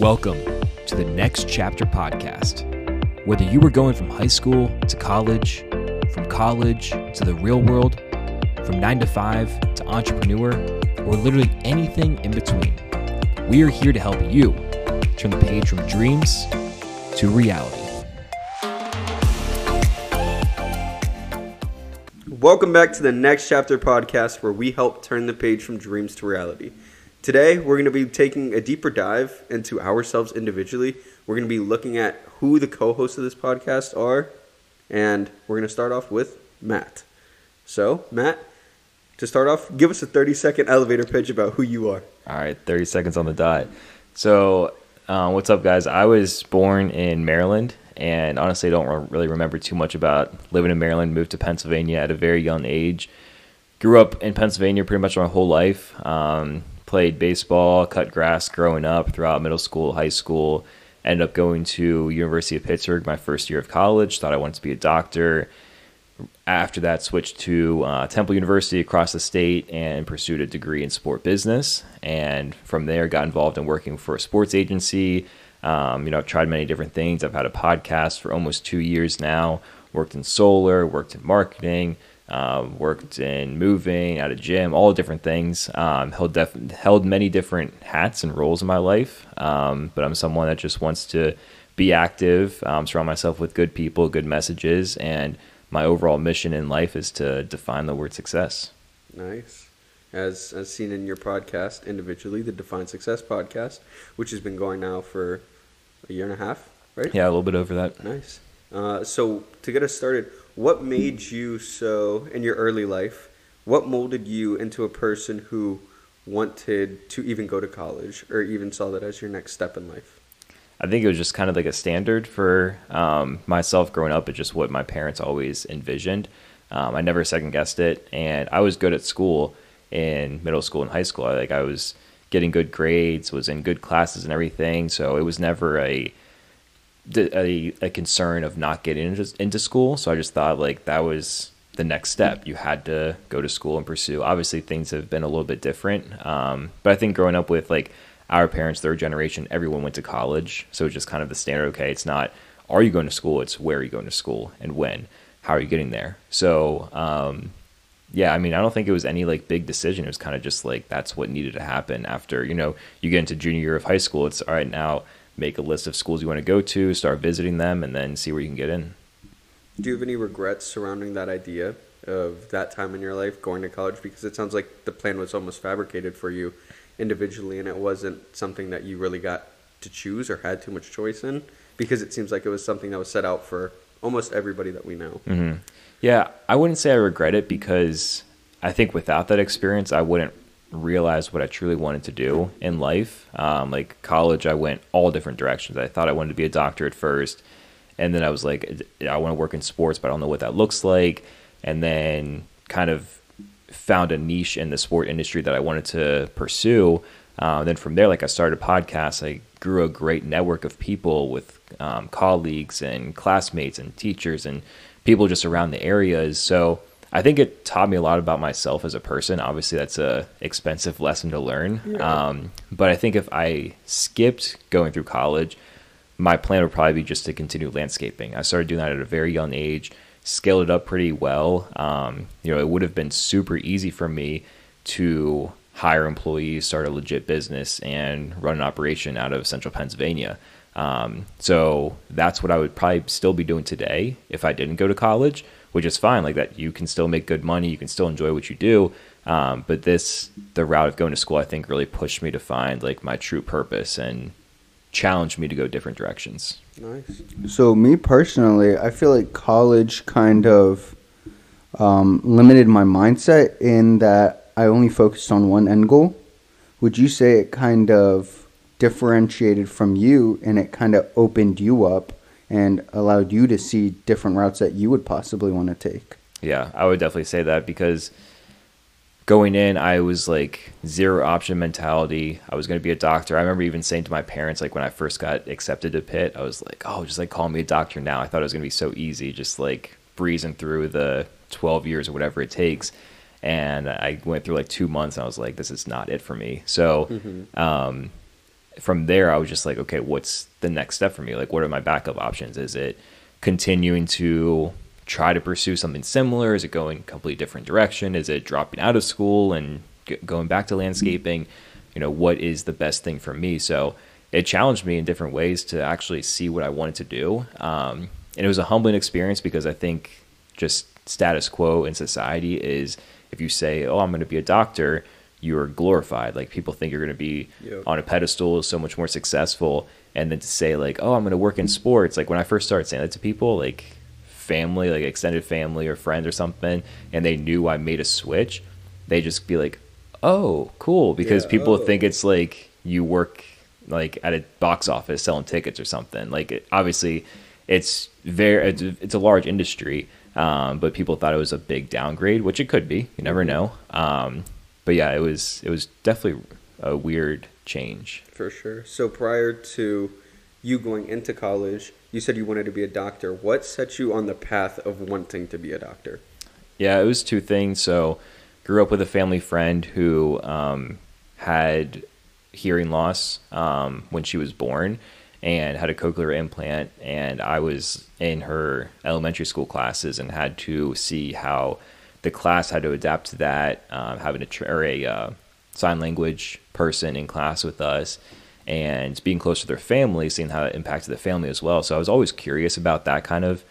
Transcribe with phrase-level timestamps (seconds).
[0.00, 0.42] Welcome
[0.86, 2.66] to the Next Chapter podcast.
[3.26, 5.60] Whether you were going from high school to college,
[6.12, 8.00] from college to the real world,
[8.66, 10.52] from 9 to 5 to entrepreneur,
[11.02, 12.74] or literally anything in between,
[13.48, 14.50] we are here to help you
[15.16, 16.46] turn the page from dreams
[17.16, 17.80] to reality.
[22.26, 26.16] Welcome back to the Next Chapter podcast, where we help turn the page from dreams
[26.16, 26.72] to reality.
[27.24, 30.94] Today, we're going to be taking a deeper dive into ourselves individually.
[31.26, 34.28] We're going to be looking at who the co hosts of this podcast are,
[34.90, 37.02] and we're going to start off with Matt.
[37.64, 38.40] So, Matt,
[39.16, 42.02] to start off, give us a 30 second elevator pitch about who you are.
[42.26, 43.68] All right, 30 seconds on the dot.
[44.12, 44.74] So,
[45.08, 45.86] uh, what's up, guys?
[45.86, 50.34] I was born in Maryland, and honestly, I don't re- really remember too much about
[50.52, 51.14] living in Maryland.
[51.14, 53.08] Moved to Pennsylvania at a very young age.
[53.80, 55.94] Grew up in Pennsylvania pretty much my whole life.
[56.04, 60.64] Um, played baseball, cut grass growing up throughout middle school, high school.
[61.04, 64.20] Ended up going to University of Pittsburgh my first year of college.
[64.20, 65.50] Thought I wanted to be a doctor.
[66.46, 70.90] After that, switched to uh, Temple University across the state and pursued a degree in
[70.90, 71.82] sport business.
[72.00, 75.26] And from there, got involved in working for a sports agency.
[75.64, 77.24] Um, you know, I've tried many different things.
[77.24, 79.60] I've had a podcast for almost two years now.
[79.92, 81.96] Worked in solar, worked in marketing,
[82.28, 85.70] um, worked in moving, at a gym, all different things.
[85.74, 89.26] Um, held def- held many different hats and roles in my life.
[89.36, 91.36] Um, but I'm someone that just wants to
[91.76, 95.36] be active, um, surround myself with good people, good messages, and
[95.70, 98.70] my overall mission in life is to define the word success.
[99.12, 99.68] Nice.
[100.12, 103.80] As, as seen in your podcast individually, the Define Success podcast,
[104.14, 105.40] which has been going now for
[106.08, 107.12] a year and a half, right?
[107.12, 108.04] Yeah, a little bit over that.
[108.04, 108.38] Nice.
[108.72, 113.30] Uh, so to get us started, what made you so in your early life?
[113.64, 115.80] What molded you into a person who
[116.26, 119.88] wanted to even go to college or even saw that as your next step in
[119.88, 120.20] life?
[120.80, 124.28] I think it was just kind of like a standard for um, myself growing up.
[124.28, 126.28] It's just what my parents always envisioned.
[126.70, 129.54] Um, I never second guessed it, and I was good at school
[129.90, 131.24] in middle school and high school.
[131.26, 131.94] Like I was
[132.30, 134.88] getting good grades, was in good classes and everything.
[134.88, 136.12] So it was never a
[137.16, 139.96] a, a concern of not getting into, into school.
[139.96, 142.46] So I just thought like that was the next step.
[142.46, 144.22] You had to go to school and pursue.
[144.22, 146.24] Obviously, things have been a little bit different.
[146.24, 147.90] Um, but I think growing up with like
[148.30, 150.66] our parents, third generation, everyone went to college.
[150.72, 151.68] So it's just kind of the standard.
[151.68, 152.32] Okay, it's not
[152.68, 153.40] are you going to school?
[153.40, 155.06] It's where are you going to school and when?
[155.42, 156.16] How are you getting there?
[156.30, 157.52] So um,
[158.12, 160.04] yeah, I mean, I don't think it was any like big decision.
[160.04, 163.10] It was kind of just like that's what needed to happen after you know you
[163.10, 164.26] get into junior year of high school.
[164.26, 165.02] It's all right now
[165.36, 168.16] make a list of schools you want to go to, start visiting them, and then
[168.16, 168.94] see where you can get in.
[169.80, 171.74] Do you have any regrets surrounding that idea
[172.06, 173.96] of that time in your life going to college?
[174.02, 176.54] Because it sounds like the plan was almost fabricated for you
[176.98, 179.48] individually, and it wasn't something that you really got
[179.80, 181.42] to choose or had too much choice in.
[181.76, 184.86] Because it seems like it was something that was set out for almost everybody that
[184.86, 185.20] we know.
[185.26, 185.54] Mm-hmm.
[186.00, 188.22] Yeah, I wouldn't say I regret it because
[188.62, 190.32] I think without that experience, I wouldn't
[190.74, 193.28] realize what I truly wanted to do in life.
[193.36, 195.78] Um, like college, I went all different directions.
[195.78, 197.42] I thought I wanted to be a doctor at first,
[197.98, 200.28] and then I was like, I want to work in sports, but I don't know
[200.28, 201.24] what that looks like.
[201.62, 203.20] And then kind of
[203.68, 207.02] found a niche in the sport industry that I wanted to pursue.
[207.38, 209.26] Uh, then from there, like I started podcasts.
[209.26, 214.62] I grew a great network of people with um, colleagues and classmates and teachers and
[215.04, 216.38] people just around the areas.
[216.38, 216.80] So
[217.14, 219.38] I think it taught me a lot about myself as a person.
[219.38, 221.80] Obviously, that's a expensive lesson to learn.
[221.86, 221.98] Yeah.
[221.98, 225.56] Um, but I think if I skipped going through college,
[226.18, 228.34] my plan would probably be just to continue landscaping.
[228.34, 229.92] I started doing that at a very young age,
[230.24, 231.68] scaled it up pretty well.
[231.76, 234.44] Um, you know, it would have been super easy for me
[234.84, 240.36] to hire employees, start a legit business, and run an operation out of central Pennsylvania.
[240.74, 244.88] Um, so that's what I would probably still be doing today if I didn't go
[244.88, 246.22] to college which is fine.
[246.22, 248.92] Like that, you can still make good money, you can still enjoy what you do.
[249.26, 252.38] Um, but this, the route of going to school, I think really pushed me to
[252.38, 254.30] find like my true purpose and
[254.92, 256.60] challenged me to go different directions.
[256.80, 257.22] Nice.
[257.48, 260.94] So me personally, I feel like college kind of
[261.80, 266.14] um, limited my mindset in that I only focused on one end goal.
[266.80, 268.46] Would you say it kind of
[268.78, 272.12] differentiated from you and it kind of opened you up
[272.50, 276.16] and allowed you to see different routes that you would possibly want to take.
[276.40, 278.10] Yeah, I would definitely say that because
[279.26, 282.40] going in, I was like zero option mentality.
[282.48, 283.36] I was going to be a doctor.
[283.36, 286.36] I remember even saying to my parents, like when I first got accepted to Pitt,
[286.36, 288.20] I was like, oh, just like call me a doctor now.
[288.20, 291.86] I thought it was going to be so easy, just like breezing through the 12
[291.86, 292.92] years or whatever it takes.
[293.42, 296.22] And I went through like two months and I was like, this is not it
[296.22, 296.62] for me.
[296.66, 297.58] So, mm-hmm.
[297.58, 298.10] um,
[298.80, 301.36] from there, I was just like, okay, what's the next step for me?
[301.36, 302.56] Like, what are my backup options?
[302.56, 302.98] Is it
[303.40, 304.72] continuing to
[305.06, 306.54] try to pursue something similar?
[306.54, 308.14] Is it going a completely different direction?
[308.14, 311.46] Is it dropping out of school and g- going back to landscaping?
[311.94, 313.58] You know, what is the best thing for me?
[313.58, 313.94] So
[314.32, 317.46] it challenged me in different ways to actually see what I wanted to do.
[317.58, 320.24] Um, and it was a humbling experience because I think
[320.56, 322.96] just status quo in society is
[323.30, 325.04] if you say, "Oh, I'm going to be a doctor,"
[325.44, 326.34] you're glorified.
[326.34, 327.82] Like people think you're going to be Yep.
[327.86, 329.86] on a pedestal, so much more successful.
[330.16, 332.44] And then to say like, "Oh, I'm going to work in sports," like when I
[332.44, 333.84] first started saying that to people, like
[334.26, 336.82] family, like extended family or friends or something,
[337.12, 338.62] and they knew I made a switch,
[339.08, 339.78] they just be like,
[340.22, 341.78] "Oh, cool," because Yeah, people oh.
[341.78, 343.44] think it's like you work
[343.88, 346.30] like at a box office selling tickets or something.
[346.30, 347.24] Like it, obviously,
[347.68, 351.58] it's very it's, a- it's a large industry, um, but people thought it was a
[351.58, 353.08] big downgrade, which it could be.
[353.16, 353.72] You never know.
[353.90, 354.44] Um,
[354.84, 356.42] but yeah, it was it was definitely
[356.80, 358.22] a weird change.
[358.32, 358.84] For sure.
[358.84, 360.10] So prior to
[360.62, 363.32] you going into college, you said you wanted to be a doctor.
[363.32, 366.20] What set you on the path of wanting to be a doctor?
[366.78, 367.80] Yeah, it was two things.
[367.80, 368.18] So,
[368.64, 370.98] grew up with a family friend who um,
[371.36, 372.02] had
[372.52, 374.98] hearing loss um, when she was born
[375.42, 376.90] and had a cochlear implant.
[377.02, 381.78] And I was in her elementary school classes and had to see how
[382.24, 385.30] the class had to adapt to that, um, having a, tr- or a uh,
[385.72, 388.18] sign language person in class with us
[388.66, 391.82] and being close to their family, seeing how it impacted the family as well.
[391.82, 393.62] So I was always curious about that kind of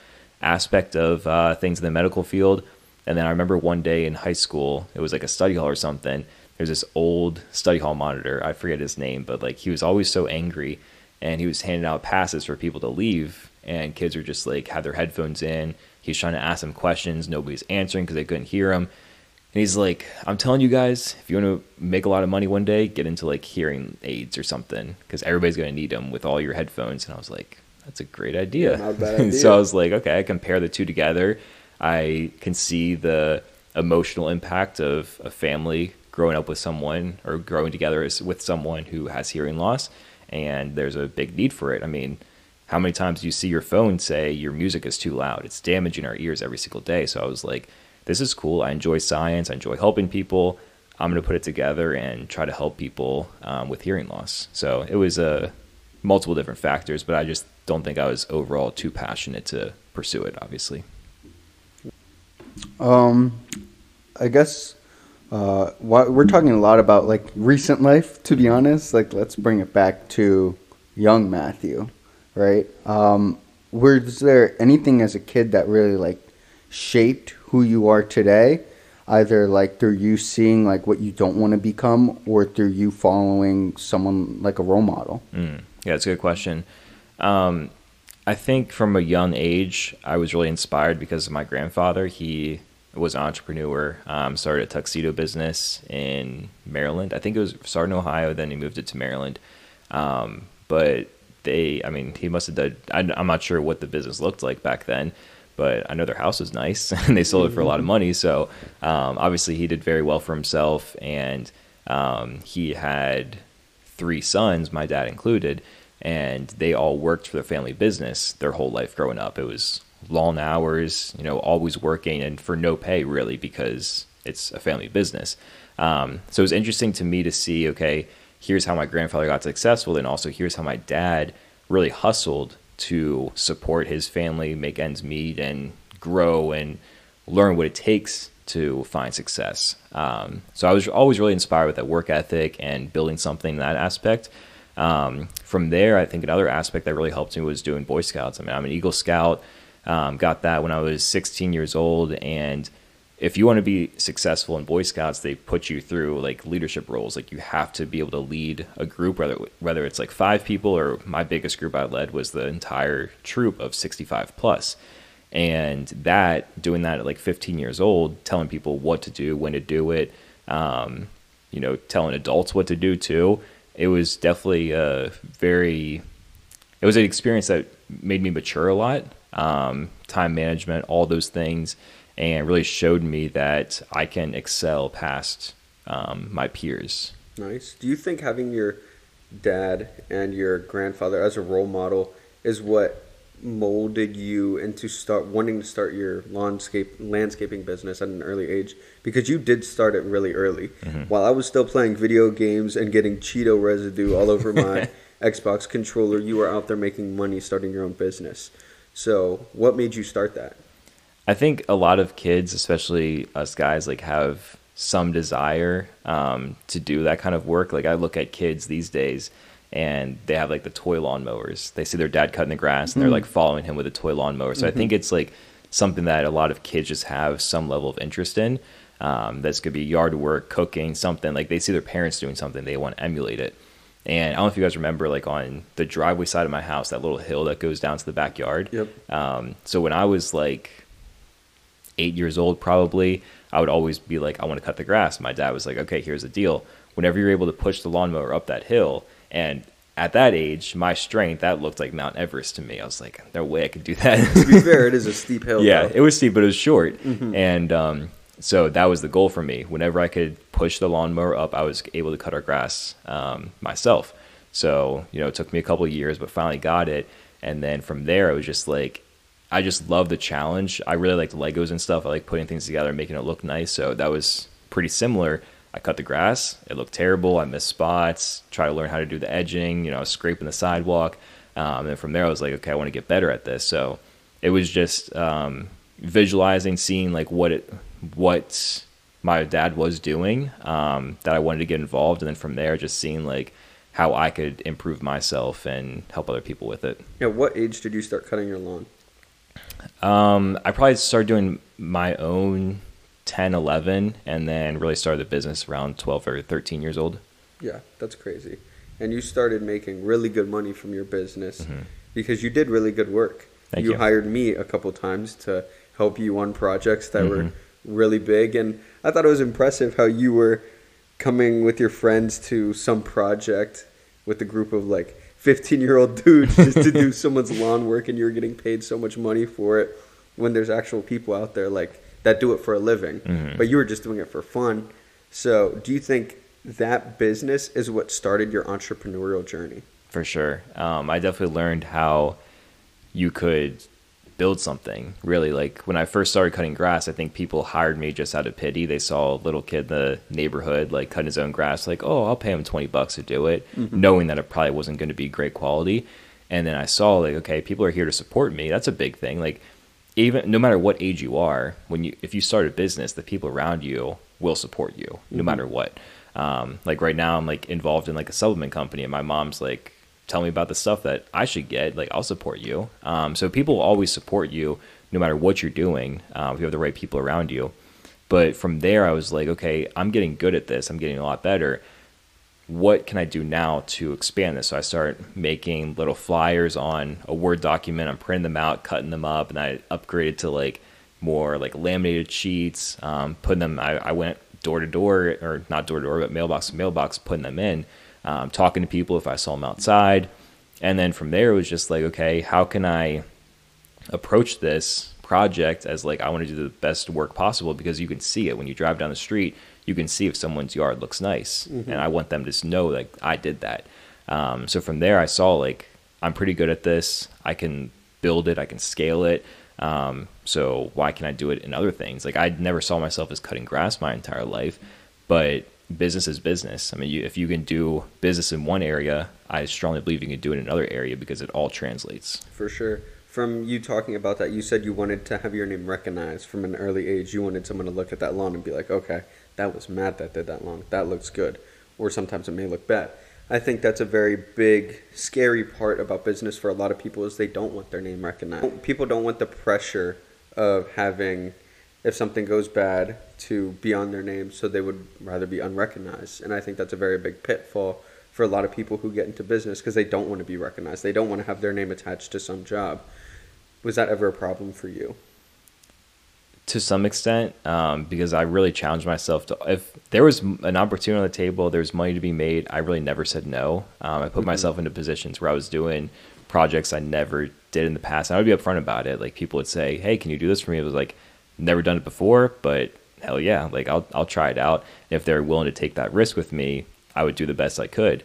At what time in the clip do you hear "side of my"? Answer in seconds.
236.25-236.61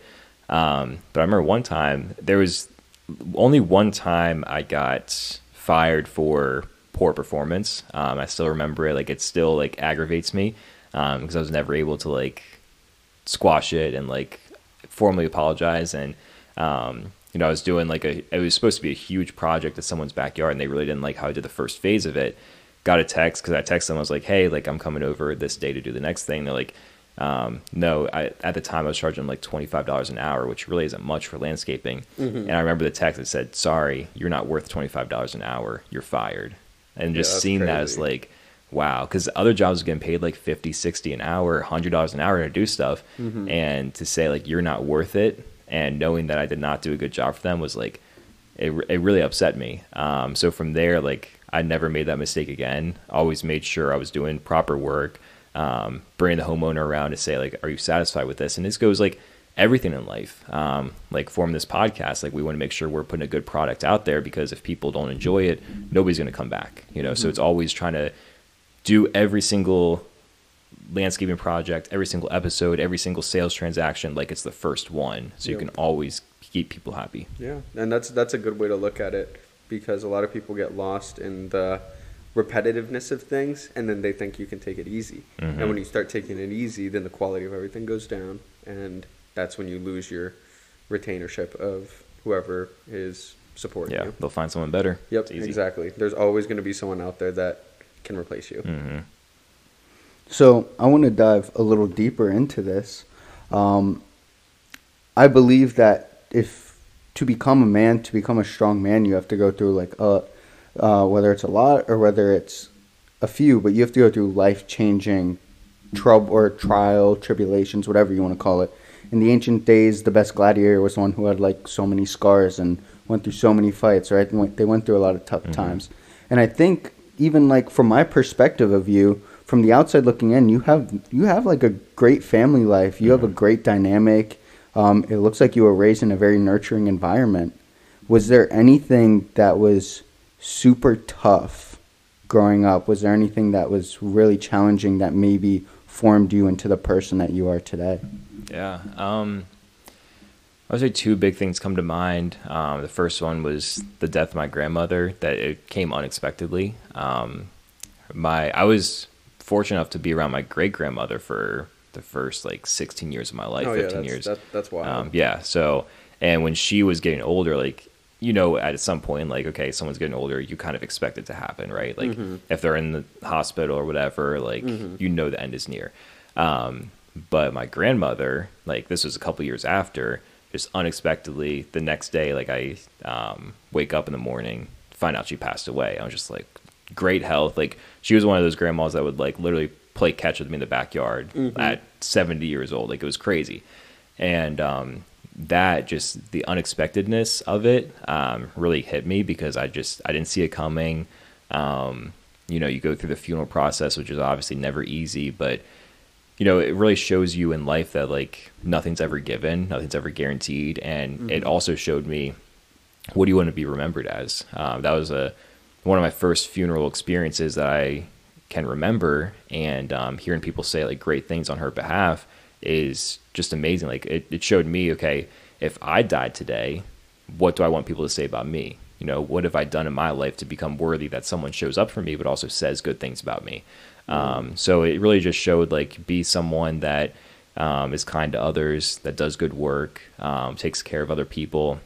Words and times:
Um, 0.48 0.98
but 1.12 1.20
I 1.20 1.24
remember 1.24 1.42
one 1.42 1.62
time 1.62 2.14
there 2.20 2.38
was 2.38 2.68
only 3.34 3.60
one 3.60 3.90
time 3.90 4.44
I 4.46 4.62
got 4.62 5.40
fired 5.52 6.08
for 6.08 6.64
poor 6.92 7.12
performance. 7.12 7.82
Um, 7.94 8.18
I 8.18 8.26
still 8.26 8.48
remember 8.48 8.86
it. 8.86 8.94
Like 8.94 9.10
it 9.10 9.20
still 9.20 9.56
like 9.56 9.78
aggravates 9.80 10.34
me 10.34 10.54
because 10.90 11.36
I 11.36 11.40
was 11.40 11.50
never 11.50 11.74
able 11.74 11.96
to 11.98 12.08
like 12.08 12.42
squash 13.24 13.72
it 13.72 13.94
and 13.94 14.08
like 14.08 14.40
formally 14.88 15.24
apologize. 15.24 15.94
And 15.94 16.14
um, 16.56 17.12
you 17.32 17.38
know, 17.38 17.46
I 17.46 17.50
was 17.50 17.62
doing 17.62 17.88
like 17.88 18.04
a 18.04 18.24
it 18.34 18.40
was 18.40 18.54
supposed 18.54 18.78
to 18.78 18.82
be 18.82 18.90
a 18.90 18.94
huge 18.94 19.36
project 19.36 19.78
at 19.78 19.84
someone's 19.84 20.12
backyard, 20.12 20.52
and 20.52 20.60
they 20.60 20.66
really 20.66 20.86
didn't 20.86 21.02
like 21.02 21.16
how 21.16 21.28
I 21.28 21.32
did 21.32 21.44
the 21.44 21.48
first 21.48 21.78
phase 21.78 22.06
of 22.06 22.16
it. 22.16 22.36
Got 22.88 23.00
a 23.00 23.04
text 23.04 23.42
because 23.42 23.52
I 23.52 23.60
texted 23.60 23.88
them. 23.88 23.98
I 23.98 24.00
was 24.00 24.08
like, 24.08 24.24
"Hey, 24.24 24.48
like 24.48 24.66
I'm 24.66 24.78
coming 24.78 25.02
over 25.02 25.34
this 25.34 25.56
day 25.56 25.74
to 25.74 25.80
do 25.82 25.92
the 25.92 26.00
next 26.00 26.24
thing." 26.24 26.46
They're 26.46 26.54
like, 26.54 26.72
um, 27.18 27.60
"No." 27.70 28.08
I, 28.10 28.32
at 28.42 28.54
the 28.54 28.62
time, 28.62 28.86
I 28.86 28.88
was 28.88 28.96
charging 28.96 29.26
like 29.26 29.42
twenty 29.42 29.66
five 29.66 29.84
dollars 29.84 30.08
an 30.08 30.16
hour, 30.16 30.46
which 30.46 30.68
really 30.68 30.86
isn't 30.86 31.04
much 31.04 31.26
for 31.26 31.36
landscaping. 31.36 32.06
Mm-hmm. 32.18 32.48
And 32.48 32.52
I 32.52 32.60
remember 32.60 32.84
the 32.84 32.90
text 32.90 33.18
that 33.18 33.26
said, 33.26 33.54
"Sorry, 33.54 34.08
you're 34.14 34.30
not 34.30 34.46
worth 34.46 34.70
twenty 34.70 34.88
five 34.88 35.10
dollars 35.10 35.34
an 35.34 35.42
hour. 35.42 35.82
You're 35.90 36.00
fired." 36.00 36.56
And 36.96 37.14
just 37.14 37.30
that's 37.30 37.42
seeing 37.42 37.60
that 37.60 37.80
as 37.80 37.98
like, 37.98 38.30
wow, 38.70 39.04
because 39.04 39.28
other 39.36 39.52
jobs 39.52 39.82
are 39.82 39.84
getting 39.84 40.00
paid 40.00 40.22
like 40.22 40.34
50, 40.34 40.72
60 40.72 41.12
an 41.12 41.20
hour, 41.20 41.60
hundred 41.60 41.90
dollars 41.90 42.14
an 42.14 42.20
hour 42.20 42.42
to 42.42 42.48
do 42.48 42.64
stuff, 42.64 43.04
mm-hmm. 43.18 43.50
and 43.50 43.92
to 43.96 44.06
say 44.06 44.30
like 44.30 44.48
you're 44.48 44.62
not 44.62 44.86
worth 44.86 45.14
it, 45.14 45.46
and 45.68 45.98
knowing 45.98 46.28
that 46.28 46.38
I 51.50 51.62
did 51.62 51.68
not 51.68 51.80
do 51.80 51.86
a 51.86 51.88
good 51.88 51.88
job 51.88 51.88
for 51.88 51.88
them 51.88 51.88
was 51.88 51.88
like, 51.88 51.88
it, 51.88 51.88
it 51.88 51.88
really 51.88 51.88
upset 51.88 51.88
me. 51.88 51.88
So 51.88 51.88
from 51.88 51.88
there, 51.88 51.88
like 51.88 51.88
I 51.88 51.88
never 51.88 51.88
made 51.88 52.06
that 52.06 52.18
mistake 52.18 52.48
again. 52.48 52.98
Always 53.10 53.44
made 53.44 53.64
sure 53.64 53.92
I 53.92 53.96
was 53.96 54.10
doing 54.10 54.38
proper 54.38 54.76
work, 54.76 55.20
um, 55.54 56.02
bringing 56.16 56.38
the 56.38 56.44
homeowner 56.44 56.84
around 56.84 57.10
to 57.10 57.16
say 57.16 57.38
like, 57.38 57.54
are 57.62 57.68
you 57.68 57.76
satisfied 57.76 58.26
with 58.26 58.36
this? 58.36 58.56
And 58.56 58.66
this 58.66 58.76
goes 58.76 59.00
like 59.00 59.20
everything 59.56 59.92
in 59.92 60.06
life. 60.06 60.44
Um, 60.52 60.92
like 61.10 61.30
form 61.30 61.52
this 61.52 61.64
podcast, 61.64 62.22
like 62.22 62.32
we 62.32 62.42
want 62.42 62.54
to 62.54 62.58
make 62.58 62.72
sure 62.72 62.88
we're 62.88 63.04
putting 63.04 63.24
a 63.24 63.28
good 63.28 63.46
product 63.46 63.84
out 63.84 64.04
there 64.04 64.20
because 64.20 64.52
if 64.52 64.62
people 64.62 64.92
don't 64.92 65.10
enjoy 65.10 65.44
it, 65.44 65.62
nobody's 65.90 66.18
going 66.18 66.26
to 66.30 66.32
come 66.32 66.48
back. 66.48 66.84
You 66.92 67.02
know, 67.02 67.14
so 67.14 67.28
it's 67.28 67.38
always 67.38 67.72
trying 67.72 67.94
to 67.94 68.12
do 68.84 69.08
every 69.14 69.42
single 69.42 70.06
landscaping 70.92 71.36
project, 71.36 71.88
every 71.90 72.06
single 72.06 72.28
episode, 72.32 72.80
every 72.80 72.98
single 72.98 73.22
sales 73.22 73.52
transaction 73.52 74.14
like 74.14 74.30
it's 74.30 74.42
the 74.42 74.52
first 74.52 74.90
one, 74.90 75.32
so 75.36 75.50
you 75.50 75.58
can 75.58 75.68
always 75.70 76.22
keep 76.40 76.70
people 76.70 76.94
happy. 76.94 77.26
Yeah, 77.38 77.60
and 77.74 77.90
that's 77.92 78.08
that's 78.10 78.34
a 78.34 78.38
good 78.38 78.58
way 78.58 78.68
to 78.68 78.76
look 78.76 79.00
at 79.00 79.14
it 79.14 79.40
because 79.68 80.02
a 80.02 80.08
lot 80.08 80.24
of 80.24 80.32
people 80.32 80.54
get 80.54 80.76
lost 80.76 81.18
in 81.18 81.48
the 81.50 81.80
repetitiveness 82.34 83.10
of 83.10 83.22
things, 83.22 83.68
and 83.74 83.88
then 83.88 84.02
they 84.02 84.12
think 84.12 84.38
you 84.38 84.46
can 84.46 84.60
take 84.60 84.78
it 84.78 84.86
easy. 84.86 85.22
Mhm. 85.40 85.58
And 85.58 85.68
when 85.68 85.76
you 85.76 85.84
start 85.84 86.08
taking 86.08 86.38
it 86.38 86.50
easy, 86.50 86.88
then 86.88 87.02
the 87.04 87.10
quality 87.10 87.44
of 87.44 87.52
everything 87.52 87.84
goes 87.86 88.06
down, 88.06 88.40
and 88.66 89.06
that's 89.34 89.58
when 89.58 89.68
you 89.68 89.78
lose 89.78 90.10
your 90.10 90.34
retainership 90.90 91.54
of 91.56 92.02
whoever 92.24 92.68
is 92.90 93.34
supporting 93.56 93.94
Yeah, 93.96 94.04
you. 94.06 94.14
they'll 94.20 94.30
find 94.30 94.50
someone 94.52 94.70
better. 94.70 94.98
Yep, 95.10 95.22
It's 95.24 95.32
easy. 95.32 95.46
exactly. 95.46 95.88
There's 95.90 96.14
always 96.14 96.46
going 96.46 96.58
to 96.58 96.62
be 96.62 96.72
someone 96.72 97.00
out 97.00 97.18
there 97.18 97.32
that 97.32 97.64
can 98.04 98.16
replace 98.16 98.50
you. 98.50 98.62
hmm 98.62 98.98
So 100.30 100.68
I 100.78 100.86
want 100.86 101.04
to 101.04 101.10
dive 101.10 101.50
a 101.54 101.62
little 101.62 101.86
deeper 101.86 102.30
into 102.30 102.60
this. 102.62 103.04
Um, 103.50 104.02
I 105.16 105.26
believe 105.26 105.74
that 105.76 106.22
if 106.30 106.67
to 107.18 107.24
become 107.24 107.64
a 107.64 107.66
man, 107.66 108.00
to 108.00 108.12
become 108.12 108.38
a 108.38 108.44
strong 108.44 108.80
man, 108.80 109.04
you 109.04 109.14
have 109.14 109.26
to 109.26 109.36
go 109.36 109.50
through 109.50 109.72
like 109.74 109.92
a, 109.98 110.22
uh, 110.78 111.04
whether 111.04 111.32
it's 111.32 111.42
a 111.42 111.48
lot 111.50 111.84
or 111.88 111.98
whether 111.98 112.32
it's 112.32 112.68
a 113.20 113.26
few, 113.26 113.60
but 113.60 113.72
you 113.72 113.80
have 113.80 113.90
to 113.90 113.98
go 113.98 114.08
through 114.08 114.30
life 114.30 114.68
changing 114.68 115.36
trouble 115.96 116.32
or 116.32 116.48
trial, 116.48 117.16
tribulations, 117.16 117.88
whatever 117.88 118.12
you 118.14 118.22
want 118.22 118.34
to 118.34 118.38
call 118.38 118.60
it. 118.62 118.70
In 119.10 119.18
the 119.18 119.32
ancient 119.32 119.64
days, 119.64 120.04
the 120.04 120.12
best 120.12 120.36
gladiator 120.36 120.80
was 120.80 120.96
one 120.96 121.10
who 121.14 121.24
had 121.26 121.40
like 121.40 121.66
so 121.66 121.84
many 121.88 122.04
scars 122.06 122.60
and 122.60 122.78
went 123.08 123.24
through 123.24 123.32
so 123.32 123.52
many 123.52 123.72
fights, 123.72 124.12
right? 124.12 124.32
Went- 124.32 124.56
They 124.56 124.64
went 124.64 124.86
through 124.86 124.98
a 124.98 125.04
lot 125.06 125.16
of 125.16 125.26
tough 125.26 125.50
times. 125.50 125.88
And 126.30 126.38
I 126.38 126.46
think 126.46 126.92
even 127.18 127.48
like 127.48 127.68
from 127.68 127.88
my 127.88 128.04
perspective 128.04 128.70
of 128.70 128.88
you, 128.88 129.20
from 129.44 129.62
the 129.62 129.72
outside 129.72 130.04
looking 130.04 130.30
in, 130.30 130.48
you 130.50 130.60
have 130.60 130.82
you 131.10 131.24
have 131.24 131.46
like 131.46 131.64
a 131.64 131.70
great 131.96 132.22
family 132.22 132.64
life. 132.64 133.00
You 133.00 133.10
have 133.10 133.24
a 133.24 133.34
great 133.42 133.64
dynamic. 133.64 134.38
Um, 134.78 135.04
it 135.08 135.16
looks 135.16 135.40
like 135.40 135.56
you 135.56 135.64
were 135.64 135.74
raised 135.74 136.04
in 136.04 136.12
a 136.12 136.16
very 136.16 136.38
nurturing 136.38 136.86
environment. 136.86 137.58
Was 138.06 138.28
there 138.28 138.50
anything 138.52 139.28
that 139.34 139.58
was 139.58 140.04
super 140.38 140.94
tough 140.94 141.80
growing 142.28 142.64
up? 142.64 142.86
Was 142.86 143.00
there 143.00 143.12
anything 143.12 143.50
that 143.50 143.72
was 143.72 144.00
really 144.00 144.38
challenging 144.38 144.98
that 144.98 145.12
maybe 145.12 145.66
formed 145.88 146.32
you 146.32 146.46
into 146.46 146.68
the 146.68 146.76
person 146.76 147.18
that 147.18 147.30
you 147.30 147.48
are 147.48 147.58
today? 147.58 147.98
Yeah. 148.52 148.80
Um, 148.96 149.46
I 150.70 150.74
would 150.74 150.80
say 150.80 150.90
two 150.90 151.16
big 151.16 151.34
things 151.34 151.58
come 151.58 151.74
to 151.74 151.82
mind. 151.82 152.36
Um, 152.46 152.80
the 152.80 152.88
first 152.88 153.20
one 153.20 153.42
was 153.42 153.82
the 153.98 154.06
death 154.06 154.28
of 154.28 154.34
my 154.36 154.46
grandmother. 154.46 155.14
That 155.18 155.38
it 155.38 155.68
came 155.68 155.92
unexpectedly. 155.92 156.76
Um, 156.94 157.48
my 158.14 158.52
I 158.52 158.62
was 158.62 159.08
fortunate 159.40 159.80
enough 159.80 159.90
to 159.90 159.98
be 159.98 160.14
around 160.14 160.30
my 160.30 160.42
great 160.42 160.72
grandmother 160.72 161.18
for 161.18 161.68
the 161.98 162.02
first 162.02 162.44
like 162.44 162.66
16 162.66 163.12
years 163.12 163.30
of 163.30 163.36
my 163.36 163.46
life, 163.46 163.66
oh 163.66 163.74
yeah, 163.74 163.82
15 163.82 163.96
that's, 163.98 164.08
years. 164.08 164.24
That, 164.24 164.38
that's 164.52 164.72
wild. 164.72 164.86
Um, 164.86 165.10
yeah. 165.12 165.40
So, 165.40 165.86
and 166.20 166.42
when 166.42 166.54
she 166.54 166.82
was 166.82 167.00
getting 167.00 167.20
older, 167.20 167.56
like, 167.56 167.88
you 168.20 168.32
know, 168.32 168.56
at 168.56 168.78
some 168.80 169.00
point, 169.00 169.28
like, 169.28 169.46
okay, 169.46 169.70
someone's 169.70 169.98
getting 169.98 170.14
older, 170.14 170.40
you 170.40 170.56
kind 170.56 170.74
of 170.74 170.82
expect 170.82 171.18
it 171.18 171.26
to 171.26 171.34
happen, 171.34 171.72
right? 171.72 171.96
Like, 171.96 172.18
if 172.48 172.60
they're 172.60 172.74
in 172.74 172.92
the 172.92 173.04
hospital 173.22 173.76
or 173.76 173.84
whatever, 173.84 174.40
like, 174.40 174.64
you 174.64 175.08
know, 175.08 175.30
the 175.30 175.40
end 175.40 175.54
is 175.54 175.68
near. 175.68 175.92
Um, 176.34 176.90
but 177.30 177.52
my 177.52 177.66
grandmother, 177.66 178.48
like, 178.66 178.88
this 178.88 179.04
was 179.04 179.14
a 179.14 179.20
couple 179.20 179.44
years 179.44 179.64
after, 179.64 180.20
just 180.50 180.68
unexpectedly, 180.74 181.66
the 181.72 181.80
next 181.80 182.08
day, 182.10 182.34
like, 182.34 182.48
I 182.48 182.76
um, 183.04 183.54
wake 183.70 183.94
up 183.94 184.08
in 184.08 184.12
the 184.12 184.18
morning, 184.18 184.66
find 184.90 185.16
out 185.16 185.28
she 185.28 185.36
passed 185.36 185.68
away. 185.68 185.98
I 185.98 186.04
was 186.04 186.12
just 186.12 186.30
like, 186.30 186.46
great 186.96 187.22
health. 187.22 187.56
Like, 187.56 187.78
she 188.00 188.16
was 188.16 188.26
one 188.26 188.36
of 188.36 188.42
those 188.42 188.56
grandmas 188.56 188.94
that 188.94 189.04
would, 189.04 189.20
like, 189.20 189.38
literally 189.38 189.70
play 189.98 190.12
catch 190.12 190.38
with 190.38 190.48
me 190.48 190.54
in 190.54 190.60
the 190.60 190.66
backyard 190.66 191.30
at 191.56 191.82
70 192.00 192.46
years 192.46 192.72
old. 192.72 192.90
Like, 192.90 193.02
it 193.02 193.06
was 193.06 193.16
crazy 193.16 193.62
and 194.18 194.60
um, 194.60 195.04
that 195.36 195.86
just 195.86 196.32
the 196.32 196.44
unexpectedness 196.46 197.40
of 197.42 197.64
it 197.64 197.94
um, 198.08 198.50
really 198.56 198.82
hit 198.82 199.06
me 199.06 199.22
because 199.22 199.56
I 199.56 199.68
just 199.68 200.00
I 200.04 200.12
didn't 200.12 200.28
see 200.28 200.42
it 200.42 200.48
coming. 200.48 201.06
Um, 201.50 202.12
you 202.48 202.58
know, 202.60 202.66
you 202.66 202.80
go 202.80 202.94
through 202.94 203.10
the 203.10 203.16
funeral 203.16 203.46
process, 203.46 203.96
which 203.96 204.10
is 204.10 204.18
obviously 204.18 204.56
never 204.56 204.82
easy, 204.82 205.30
but 205.30 205.60
you 206.38 206.44
know, 206.44 206.58
it 206.58 206.74
really 206.74 206.94
shows 206.94 207.36
you 207.36 207.52
in 207.52 207.66
life 207.66 207.92
that 207.92 208.10
like 208.10 208.52
nothing's 208.62 209.00
ever 209.00 209.18
given, 209.18 209.68
nothing's 209.68 209.94
ever 209.94 210.10
guaranteed, 210.10 210.78
and 210.80 211.30
it 211.30 211.44
also 211.44 211.74
showed 211.74 212.06
me 212.06 212.34
what 213.14 213.24
do 213.24 213.30
you 213.30 213.36
want 213.36 213.48
to 213.48 213.52
be 213.52 213.64
remembered 213.64 214.06
as. 214.06 214.44
Um, 214.52 214.82
that 214.82 214.92
was 214.92 215.10
a 215.10 215.32
one 215.84 215.98
of 215.98 216.02
my 216.02 216.10
first 216.10 216.48
funeral 216.48 216.86
experiences 216.86 217.54
that 217.54 217.68
I 217.68 218.04
can 218.48 218.66
remember, 218.66 219.32
and 219.50 219.92
um, 219.92 220.18
hearing 220.18 220.40
people 220.40 220.64
say 220.64 220.84
like 220.84 220.98
great 220.98 221.28
things 221.28 221.50
on 221.50 221.58
her 221.58 221.70
behalf 221.70 222.26
is 222.62 223.18
just 223.34 223.52
amazing. 223.52 223.88
Like 223.88 224.06
it, 224.06 224.26
it 224.30 224.42
showed 224.42 224.66
me, 224.66 224.92
okay, 224.92 225.28
if 225.60 225.78
I 225.82 226.02
died 226.02 226.34
today, 226.34 226.82
what 227.36 227.56
do 227.56 227.62
I 227.62 227.68
want 227.68 227.86
people 227.86 228.04
to 228.04 228.08
say 228.08 228.24
about 228.24 228.46
me? 228.46 228.78
You 228.98 229.06
know, 229.06 229.20
what 229.20 229.44
have 229.44 229.54
I 229.54 229.64
done 229.64 229.86
in 229.86 229.92
my 229.92 230.10
life 230.10 230.36
to 230.38 230.44
become 230.44 230.76
worthy 230.76 231.08
that 231.08 231.24
someone 231.24 231.52
shows 231.52 231.78
up 231.78 231.90
for 231.90 232.02
me, 232.02 232.16
but 232.16 232.26
also 232.26 232.48
says 232.48 232.80
good 232.80 232.98
things 232.98 233.20
about 233.20 233.44
me? 233.44 233.64
Um, 234.08 234.56
so 234.56 234.82
it 234.82 235.00
really 235.00 235.20
just 235.20 235.38
showed 235.38 235.70
like 235.70 236.06
be 236.06 236.22
someone 236.22 236.80
that 236.80 237.12
um, 237.56 237.92
is 237.92 238.04
kind 238.04 238.32
to 238.32 238.42
others, 238.42 238.98
that 238.98 239.16
does 239.16 239.36
good 239.36 239.52
work, 239.52 240.00
um, 240.18 240.56
takes 240.56 240.82
care 240.82 241.02
of 241.02 241.10
other 241.10 241.24
people. 241.24 241.80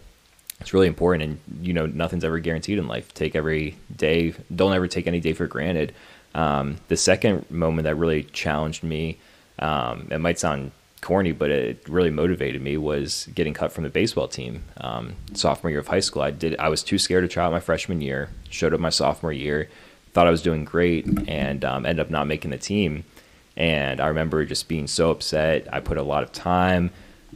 It's 0.61 0.72
really 0.72 0.87
important, 0.87 1.25
and 1.25 1.66
you 1.66 1.72
know 1.72 1.87
nothing's 1.87 2.25
ever 2.25 2.38
guaranteed 2.38 2.79
in 2.79 2.87
life. 2.87 3.12
Take 3.14 3.35
every 3.35 3.77
day. 3.94 4.33
Don't 4.55 4.72
ever 4.72 4.87
take 4.87 5.09
any 5.09 5.18
day 5.18 5.33
for 5.33 5.48
granted. 5.48 5.92
Um, 6.35 6.77
the 6.88 6.97
second 6.97 7.51
moment 7.51 7.85
that 7.85 7.97
really 7.97 8.25
challenged 8.25 8.83
me, 8.83 9.18
um, 9.59 10.09
it 10.11 10.18
might 10.18 10.38
sound 10.38 10.73
corny, 11.03 11.33
but 11.33 11.51
it 11.51 11.87
really 11.88 12.11
motivated 12.11 12.62
me 12.62 12.77
was 12.77 13.29
getting 13.35 13.53
cut 13.53 13.73
from 13.73 13.85
the 13.85 13.90
baseball 13.90 14.29
team. 14.29 14.62
Um, 14.79 15.16
sophomore 15.35 15.71
year 15.71 15.81
of 15.81 15.88
high 15.88 16.01
school, 16.01 16.23
I 16.23 16.31
did. 16.31 16.57
I 16.59 16.68
was 16.68 16.83
too 16.83 16.99
scared 16.99 17.25
to 17.25 17.29
try 17.29 17.45
out 17.45 17.53
my 17.53 17.61
freshman 17.61 18.01
year. 18.01 18.31
Showed 18.49 18.73
up 18.73 18.81
my 18.81 18.90
sophomore 18.90 19.33
year, 19.33 19.68
thought 20.12 20.27
I 20.27 20.31
was 20.31 20.42
doing 20.42 20.64
great, 20.64 21.07
and 21.29 21.64
um, 21.64 21.85
ended 21.85 22.07
up 22.07 22.11
not 22.11 22.27
making 22.27 22.51
the 22.51 22.59
team. 22.59 23.05
And 23.57 24.01
I 24.01 24.07
remember 24.07 24.45
just 24.47 24.68
being 24.68 24.87
so 24.87 25.11
upset. 25.11 25.68
I 25.73 25.81
put 25.81 25.99
a 25.99 26.03
lot 26.03 26.23
of 26.23 26.33
time, 26.33 26.90